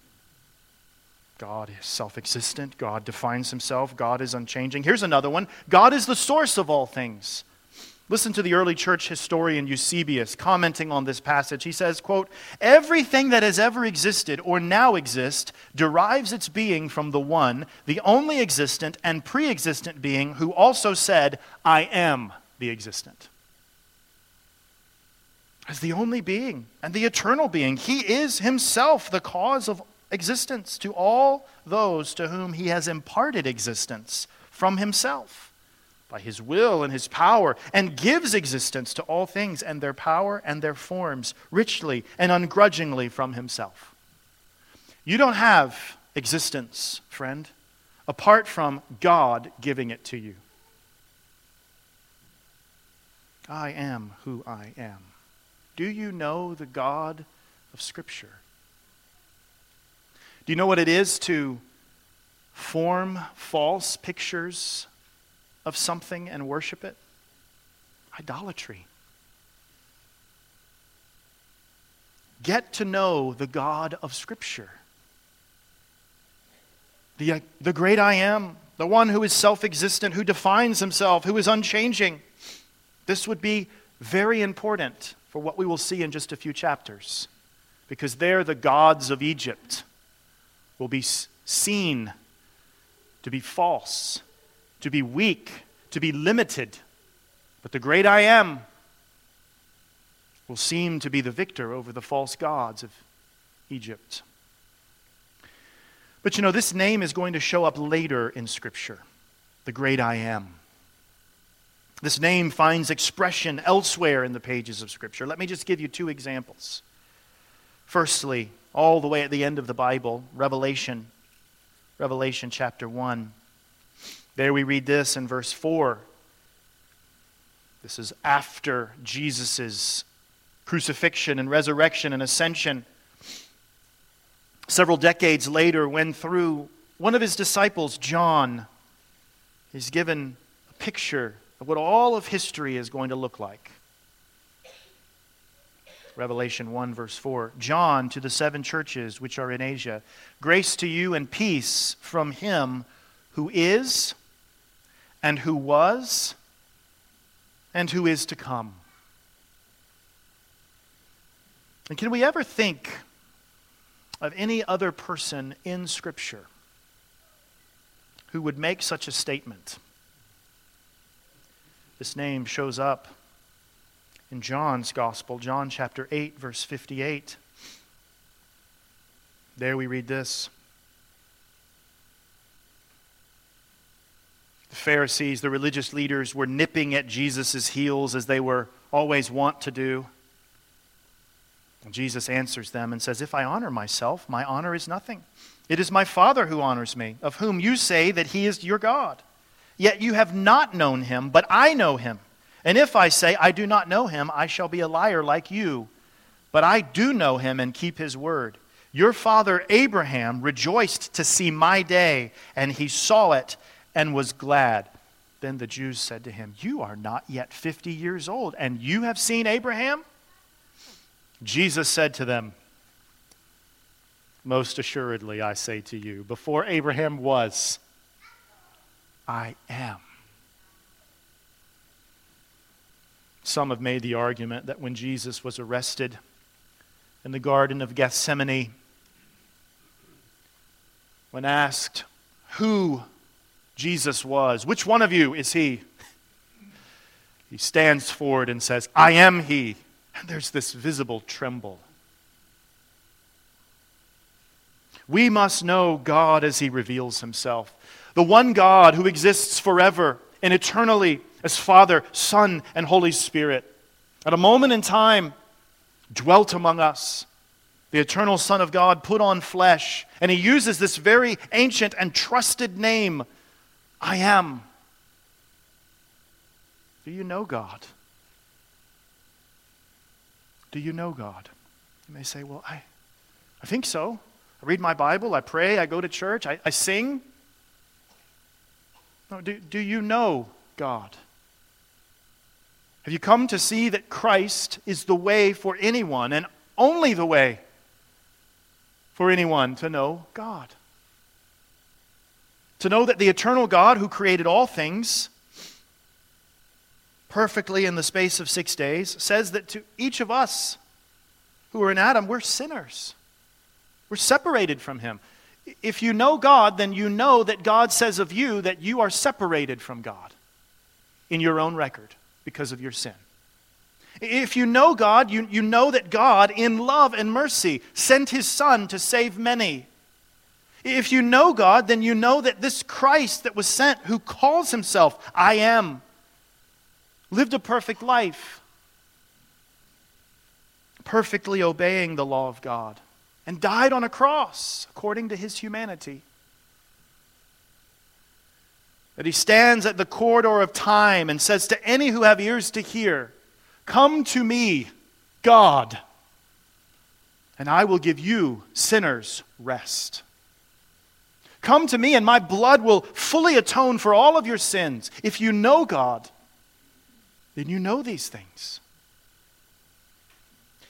God 1.38 1.70
is 1.70 1.86
self 1.86 2.18
existent. 2.18 2.76
God 2.78 3.04
defines 3.04 3.50
himself. 3.50 3.96
God 3.96 4.20
is 4.20 4.34
unchanging. 4.34 4.82
Here's 4.82 5.04
another 5.04 5.30
one 5.30 5.46
God 5.68 5.94
is 5.94 6.04
the 6.06 6.16
source 6.16 6.58
of 6.58 6.68
all 6.68 6.84
things. 6.84 7.44
Listen 8.10 8.32
to 8.32 8.42
the 8.42 8.54
early 8.54 8.74
church 8.74 9.08
historian 9.08 9.66
Eusebius 9.66 10.34
commenting 10.34 10.90
on 10.90 11.04
this 11.04 11.20
passage. 11.20 11.64
He 11.64 11.72
says, 11.72 12.00
quote, 12.00 12.28
"Everything 12.60 13.28
that 13.28 13.42
has 13.42 13.58
ever 13.58 13.84
existed 13.84 14.40
or 14.42 14.58
now 14.58 14.94
exists 14.94 15.52
derives 15.74 16.32
its 16.32 16.48
being 16.48 16.88
from 16.88 17.10
the 17.12 17.20
one, 17.20 17.66
the 17.86 18.00
only 18.00 18.40
existent 18.40 18.96
and 19.04 19.24
pre-existent 19.24 20.02
being 20.02 20.34
who 20.34 20.52
also 20.52 20.94
said, 20.94 21.38
I 21.64 21.82
am 21.82 22.32
the 22.58 22.70
existent." 22.70 23.28
As 25.68 25.80
the 25.80 25.92
only 25.92 26.22
being 26.22 26.66
and 26.82 26.94
the 26.94 27.04
eternal 27.04 27.46
being, 27.46 27.76
he 27.76 28.00
is 28.00 28.38
himself 28.38 29.10
the 29.10 29.20
cause 29.20 29.68
of 29.68 29.82
existence 30.10 30.78
to 30.78 30.92
all 30.92 31.46
those 31.66 32.14
to 32.14 32.28
whom 32.28 32.54
he 32.54 32.68
has 32.68 32.88
imparted 32.88 33.46
existence 33.46 34.26
from 34.50 34.78
himself 34.78 35.48
by 36.08 36.18
his 36.18 36.40
will 36.40 36.82
and 36.82 36.92
his 36.92 37.06
power, 37.08 37.56
and 37.72 37.96
gives 37.96 38.34
existence 38.34 38.94
to 38.94 39.02
all 39.02 39.26
things 39.26 39.62
and 39.62 39.80
their 39.80 39.92
power 39.92 40.42
and 40.44 40.62
their 40.62 40.74
forms 40.74 41.34
richly 41.50 42.04
and 42.18 42.32
ungrudgingly 42.32 43.08
from 43.08 43.34
himself. 43.34 43.94
You 45.04 45.18
don't 45.18 45.34
have 45.34 45.96
existence, 46.14 47.00
friend, 47.08 47.48
apart 48.06 48.48
from 48.48 48.82
God 49.00 49.52
giving 49.60 49.90
it 49.90 50.04
to 50.04 50.16
you. 50.16 50.34
I 53.48 53.70
am 53.70 54.12
who 54.24 54.42
I 54.46 54.72
am. 54.76 54.98
Do 55.76 55.84
you 55.84 56.10
know 56.10 56.54
the 56.54 56.66
God 56.66 57.24
of 57.72 57.80
Scripture? 57.80 58.40
Do 60.48 60.52
you 60.52 60.56
know 60.56 60.66
what 60.66 60.78
it 60.78 60.88
is 60.88 61.18
to 61.18 61.58
form 62.54 63.18
false 63.34 63.98
pictures 63.98 64.86
of 65.66 65.76
something 65.76 66.26
and 66.30 66.48
worship 66.48 66.84
it? 66.84 66.96
Idolatry. 68.18 68.86
Get 72.42 72.72
to 72.72 72.86
know 72.86 73.34
the 73.34 73.46
God 73.46 73.98
of 74.00 74.14
Scripture. 74.14 74.70
The, 77.18 77.32
uh, 77.32 77.40
the 77.60 77.74
great 77.74 77.98
I 77.98 78.14
am, 78.14 78.56
the 78.78 78.86
one 78.86 79.10
who 79.10 79.22
is 79.24 79.34
self 79.34 79.64
existent, 79.64 80.14
who 80.14 80.24
defines 80.24 80.80
himself, 80.80 81.24
who 81.24 81.36
is 81.36 81.46
unchanging. 81.46 82.22
This 83.04 83.28
would 83.28 83.42
be 83.42 83.68
very 84.00 84.40
important 84.40 85.14
for 85.28 85.42
what 85.42 85.58
we 85.58 85.66
will 85.66 85.76
see 85.76 86.02
in 86.02 86.10
just 86.10 86.32
a 86.32 86.36
few 86.36 86.54
chapters, 86.54 87.28
because 87.86 88.14
there 88.14 88.42
the 88.44 88.54
gods 88.54 89.10
of 89.10 89.22
Egypt 89.22 89.82
will 90.78 90.88
be 90.88 91.02
seen 91.02 92.12
to 93.22 93.30
be 93.30 93.40
false 93.40 94.22
to 94.80 94.90
be 94.90 95.02
weak, 95.02 95.50
to 95.90 96.00
be 96.00 96.12
limited. 96.12 96.78
But 97.62 97.72
the 97.72 97.78
great 97.78 98.06
I 98.06 98.20
am 98.20 98.60
will 100.46 100.56
seem 100.56 101.00
to 101.00 101.10
be 101.10 101.20
the 101.20 101.30
victor 101.30 101.72
over 101.72 101.92
the 101.92 102.02
false 102.02 102.36
gods 102.36 102.82
of 102.82 102.90
Egypt. 103.68 104.22
But 106.22 106.36
you 106.36 106.42
know, 106.42 106.52
this 106.52 106.74
name 106.74 107.02
is 107.02 107.12
going 107.12 107.32
to 107.34 107.40
show 107.40 107.64
up 107.64 107.78
later 107.78 108.28
in 108.30 108.46
Scripture 108.46 109.00
the 109.64 109.72
great 109.72 110.00
I 110.00 110.16
am. 110.16 110.54
This 112.00 112.20
name 112.20 112.50
finds 112.50 112.90
expression 112.90 113.60
elsewhere 113.64 114.24
in 114.24 114.32
the 114.32 114.40
pages 114.40 114.82
of 114.82 114.90
Scripture. 114.90 115.26
Let 115.26 115.38
me 115.38 115.46
just 115.46 115.66
give 115.66 115.80
you 115.80 115.88
two 115.88 116.08
examples. 116.08 116.82
Firstly, 117.86 118.50
all 118.74 119.00
the 119.00 119.08
way 119.08 119.22
at 119.22 119.30
the 119.30 119.44
end 119.44 119.58
of 119.58 119.66
the 119.66 119.74
Bible, 119.74 120.24
Revelation, 120.34 121.06
Revelation 121.98 122.50
chapter 122.50 122.88
1. 122.88 123.32
There 124.36 124.52
we 124.52 124.62
read 124.62 124.86
this 124.86 125.16
in 125.16 125.26
verse 125.26 125.52
4. 125.52 125.98
This 127.82 127.98
is 127.98 128.12
after 128.24 128.92
Jesus' 129.02 130.04
crucifixion 130.64 131.38
and 131.38 131.50
resurrection 131.50 132.12
and 132.12 132.22
ascension. 132.22 132.84
Several 134.68 134.96
decades 134.96 135.48
later, 135.48 135.88
when 135.88 136.12
through 136.12 136.68
one 136.98 137.14
of 137.14 137.20
his 137.20 137.34
disciples, 137.34 137.96
John, 137.96 138.66
is 139.72 139.90
given 139.90 140.36
a 140.70 140.74
picture 140.74 141.34
of 141.60 141.68
what 141.68 141.78
all 141.78 142.16
of 142.16 142.26
history 142.26 142.76
is 142.76 142.90
going 142.90 143.08
to 143.08 143.16
look 143.16 143.40
like. 143.40 143.70
Revelation 146.18 146.72
1, 146.72 146.94
verse 146.94 147.16
4. 147.16 147.52
John 147.60 148.08
to 148.08 148.18
the 148.18 148.28
seven 148.28 148.64
churches 148.64 149.20
which 149.20 149.38
are 149.38 149.52
in 149.52 149.60
Asia, 149.60 150.02
grace 150.40 150.74
to 150.74 150.88
you 150.88 151.14
and 151.14 151.30
peace 151.30 151.94
from 152.00 152.32
him 152.32 152.84
who 153.32 153.48
is 153.54 154.16
and 155.22 155.38
who 155.38 155.54
was 155.54 156.34
and 157.72 157.88
who 157.92 158.04
is 158.04 158.26
to 158.26 158.34
come. 158.34 158.74
And 161.88 161.96
can 161.96 162.10
we 162.10 162.24
ever 162.24 162.42
think 162.42 162.98
of 164.20 164.34
any 164.36 164.64
other 164.64 164.90
person 164.90 165.54
in 165.64 165.86
Scripture 165.86 166.46
who 168.32 168.42
would 168.42 168.58
make 168.58 168.82
such 168.82 169.06
a 169.06 169.12
statement? 169.12 169.78
This 172.00 172.16
name 172.16 172.44
shows 172.44 172.80
up 172.80 173.06
in 174.30 174.40
John's 174.40 174.92
Gospel, 174.92 175.38
John 175.38 175.70
chapter 175.70 176.06
8, 176.10 176.38
verse 176.38 176.62
58. 176.62 177.36
There 179.56 179.76
we 179.76 179.86
read 179.86 180.06
this. 180.06 180.50
The 184.70 184.76
Pharisees, 184.76 185.40
the 185.40 185.50
religious 185.50 185.92
leaders, 185.92 186.34
were 186.34 186.46
nipping 186.46 186.94
at 186.94 187.06
Jesus' 187.06 187.68
heels 187.68 188.14
as 188.14 188.26
they 188.26 188.38
were 188.38 188.68
always 188.92 189.30
wont 189.30 189.60
to 189.62 189.70
do. 189.70 190.06
Jesus 191.90 192.28
answers 192.28 192.70
them 192.70 192.92
and 192.92 193.00
says, 193.00 193.22
If 193.22 193.34
I 193.34 193.44
honor 193.44 193.70
myself, 193.70 194.28
my 194.28 194.44
honor 194.44 194.74
is 194.74 194.88
nothing. 194.88 195.24
It 195.70 195.80
is 195.80 195.90
my 195.90 196.04
Father 196.04 196.46
who 196.46 196.60
honors 196.60 196.96
me, 196.96 197.16
of 197.22 197.36
whom 197.36 197.60
you 197.60 197.76
say 197.76 198.10
that 198.10 198.28
he 198.28 198.46
is 198.46 198.62
your 198.62 198.78
God. 198.78 199.22
Yet 199.78 200.02
you 200.02 200.12
have 200.12 200.34
not 200.34 200.74
known 200.74 201.02
him, 201.02 201.30
but 201.30 201.46
I 201.48 201.72
know 201.72 201.96
him. 201.96 202.18
And 202.64 202.76
if 202.76 202.96
I 202.96 203.08
say 203.08 203.36
I 203.36 203.52
do 203.52 203.66
not 203.66 203.88
know 203.88 204.06
him, 204.06 204.30
I 204.34 204.46
shall 204.46 204.68
be 204.68 204.80
a 204.80 204.88
liar 204.88 205.22
like 205.22 205.50
you. 205.50 205.88
But 206.52 206.64
I 206.64 206.80
do 206.80 207.12
know 207.12 207.38
him 207.38 207.60
and 207.60 207.74
keep 207.74 207.98
his 207.98 208.16
word. 208.16 208.58
Your 208.92 209.12
father 209.12 209.64
Abraham 209.68 210.40
rejoiced 210.40 211.12
to 211.14 211.24
see 211.24 211.50
my 211.50 211.82
day, 211.82 212.32
and 212.56 212.72
he 212.72 212.88
saw 212.88 213.32
it 213.32 213.56
and 213.94 214.14
was 214.14 214.32
glad. 214.32 214.88
Then 215.40 215.58
the 215.58 215.66
Jews 215.66 216.00
said 216.00 216.24
to 216.24 216.30
him, 216.30 216.54
You 216.58 216.80
are 216.80 216.96
not 216.96 217.24
yet 217.28 217.52
50 217.52 217.92
years 217.92 218.28
old, 218.28 218.54
and 218.58 218.80
you 218.80 219.02
have 219.02 219.18
seen 219.18 219.46
Abraham? 219.46 220.04
Jesus 221.42 221.88
said 221.88 222.14
to 222.14 222.24
them, 222.24 222.54
Most 224.44 224.78
assuredly, 224.78 225.40
I 225.40 225.52
say 225.52 225.80
to 225.82 225.96
you, 225.96 226.24
before 226.24 226.64
Abraham 226.64 227.18
was, 227.18 227.78
I 229.28 229.54
am. 229.68 229.98
Some 233.48 233.70
have 233.70 233.80
made 233.80 234.02
the 234.02 234.12
argument 234.12 234.66
that 234.66 234.78
when 234.78 234.94
Jesus 234.94 235.42
was 235.42 235.58
arrested 235.58 236.18
in 237.24 237.32
the 237.32 237.38
Garden 237.38 237.80
of 237.80 237.94
Gethsemane, 237.94 238.74
when 241.30 241.46
asked, 241.46 242.04
Who 242.58 243.04
Jesus 243.74 244.22
was. 244.22 244.66
Which 244.66 244.84
one 244.84 245.00
of 245.00 245.14
you 245.14 245.32
is 245.32 245.54
he? 245.54 245.80
He 247.48 247.56
stands 247.56 248.10
forward 248.10 248.50
and 248.50 248.62
says, 248.62 248.90
I 248.94 249.12
am 249.12 249.44
he. 249.44 249.76
And 250.14 250.28
there's 250.28 250.50
this 250.50 250.74
visible 250.74 251.20
tremble. 251.20 251.78
We 255.08 255.30
must 255.30 255.64
know 255.64 255.96
God 255.96 256.44
as 256.44 256.58
he 256.58 256.68
reveals 256.68 257.22
himself. 257.22 257.74
The 258.12 258.22
one 258.22 258.52
God 258.52 258.94
who 258.94 259.06
exists 259.06 259.58
forever 259.58 260.18
and 260.42 260.52
eternally 260.52 261.22
as 261.42 261.56
Father, 261.56 262.04
Son, 262.12 262.62
and 262.74 262.86
Holy 262.86 263.12
Spirit. 263.12 263.64
At 264.26 264.34
a 264.34 264.38
moment 264.38 264.72
in 264.72 264.82
time, 264.82 265.34
dwelt 266.12 266.52
among 266.52 266.80
us 266.80 267.26
the 267.90 267.98
eternal 267.98 268.36
Son 268.36 268.60
of 268.60 268.70
God 268.70 269.02
put 269.02 269.20
on 269.20 269.40
flesh, 269.40 270.06
and 270.20 270.30
he 270.30 270.36
uses 270.36 270.78
this 270.78 270.96
very 270.96 271.38
ancient 271.52 271.94
and 271.98 272.14
trusted 272.14 272.76
name 272.76 273.24
I 274.00 274.16
am. 274.16 274.62
Do 277.04 277.10
you 277.10 277.24
know 277.24 277.44
God? 277.44 277.86
Do 280.70 280.78
you 280.78 280.92
know 280.92 281.12
God? 281.12 281.48
You 282.08 282.14
may 282.14 282.22
say, 282.22 282.42
Well, 282.44 282.62
I, 282.68 282.82
I 283.62 283.66
think 283.66 283.86
so. 283.86 284.20
I 284.62 284.66
read 284.66 284.80
my 284.80 284.92
Bible, 284.92 285.34
I 285.34 285.40
pray, 285.40 285.78
I 285.78 285.86
go 285.86 286.00
to 286.00 286.08
church, 286.08 286.46
I, 286.46 286.60
I 286.64 286.70
sing. 286.70 287.22
No, 289.30 289.40
do, 289.40 289.58
do 289.58 289.78
you 289.78 290.02
know 290.02 290.48
God? 290.76 291.16
Have 293.02 293.12
you 293.12 293.18
come 293.18 293.46
to 293.46 293.58
see 293.58 293.88
that 293.88 294.10
Christ 294.10 294.78
is 294.84 295.04
the 295.04 295.14
way 295.14 295.52
for 295.52 295.76
anyone 295.80 296.32
and 296.32 296.46
only 296.76 297.14
the 297.14 297.26
way 297.26 297.60
for 299.14 299.30
anyone 299.30 299.74
to 299.76 299.88
know 299.88 300.26
God? 300.34 300.68
To 302.80 302.88
know 302.88 303.06
that 303.06 303.18
the 303.18 303.28
eternal 303.28 303.66
God 303.66 303.98
who 303.98 304.08
created 304.08 304.46
all 304.46 304.66
things 304.66 305.30
perfectly 307.28 307.84
in 307.84 307.94
the 307.94 308.02
space 308.02 308.40
of 308.40 308.48
six 308.48 308.74
days 308.74 309.16
says 309.22 309.52
that 309.52 309.68
to 309.68 309.82
each 309.96 310.20
of 310.20 310.30
us 310.30 310.78
who 311.72 311.82
are 311.82 311.90
in 311.90 311.98
Adam, 311.98 312.26
we're 312.26 312.40
sinners. 312.40 313.14
We're 314.08 314.16
separated 314.16 314.80
from 314.80 315.00
Him. 315.00 315.20
If 315.82 316.02
you 316.02 316.12
know 316.12 316.38
God, 316.38 316.78
then 316.78 316.92
you 316.92 317.10
know 317.10 317.42
that 317.42 317.62
God 317.62 317.92
says 317.92 318.18
of 318.18 318.32
you 318.32 318.62
that 318.62 318.80
you 318.80 319.00
are 319.00 319.10
separated 319.10 319.82
from 319.82 320.00
God 320.00 320.32
in 321.28 321.40
your 321.40 321.60
own 321.60 321.74
record 321.74 322.14
because 322.48 322.72
of 322.72 322.80
your 322.80 322.92
sin. 322.92 323.12
If 324.22 324.56
you 324.56 324.64
know 324.64 324.94
God, 324.94 325.30
you, 325.30 325.46
you 325.50 325.60
know 325.60 325.90
that 325.90 326.08
God, 326.08 326.50
in 326.50 326.78
love 326.78 327.12
and 327.12 327.30
mercy, 327.30 327.82
sent 327.92 328.30
His 328.30 328.48
Son 328.48 328.88
to 328.88 328.98
save 328.98 329.36
many. 329.36 329.86
If 330.82 331.12
you 331.12 331.20
know 331.20 331.52
God, 331.52 331.88
then 331.88 332.00
you 332.00 332.14
know 332.14 332.40
that 332.40 332.62
this 332.62 332.82
Christ 332.82 333.42
that 333.42 333.54
was 333.54 333.66
sent, 333.66 333.98
who 334.06 334.18
calls 334.18 334.70
Himself 334.70 335.30
I 335.34 335.54
am, 335.56 336.00
lived 337.30 337.52
a 337.52 337.58
perfect 337.58 338.02
life, 338.02 338.62
perfectly 341.04 341.62
obeying 341.62 342.16
the 342.16 342.24
law 342.24 342.48
of 342.48 342.62
God 342.62 342.98
and 343.46 343.60
died 343.60 343.92
on 343.92 344.04
a 344.04 344.08
cross 344.08 344.86
according 344.90 345.28
to 345.28 345.36
his 345.36 345.58
humanity. 345.58 346.22
That 349.18 349.26
he 349.26 349.32
stands 349.32 349.84
at 349.84 349.96
the 349.96 350.06
corridor 350.06 350.60
of 350.60 350.72
time 350.72 351.28
and 351.28 351.42
says 351.42 351.66
to 351.66 351.84
any 351.84 352.10
who 352.10 352.22
have 352.22 352.40
ears 352.40 352.70
to 352.70 352.80
hear, 352.80 353.32
Come 353.84 354.22
to 354.22 354.44
me, 354.44 354.90
God, 355.42 355.98
and 357.58 357.68
I 357.68 357.82
will 357.82 357.98
give 357.98 358.20
you, 358.20 358.62
sinners, 358.74 359.42
rest. 359.58 360.22
Come 361.62 361.88
to 361.88 361.98
me, 361.98 362.14
and 362.14 362.24
my 362.24 362.38
blood 362.38 362.80
will 362.80 363.00
fully 363.00 363.56
atone 363.56 363.98
for 363.98 364.14
all 364.14 364.38
of 364.38 364.46
your 364.46 364.56
sins. 364.56 365.10
If 365.24 365.40
you 365.40 365.50
know 365.50 365.84
God, 365.84 366.30
then 367.56 367.68
you 367.68 367.80
know 367.80 368.02
these 368.02 368.28
things. 368.28 368.78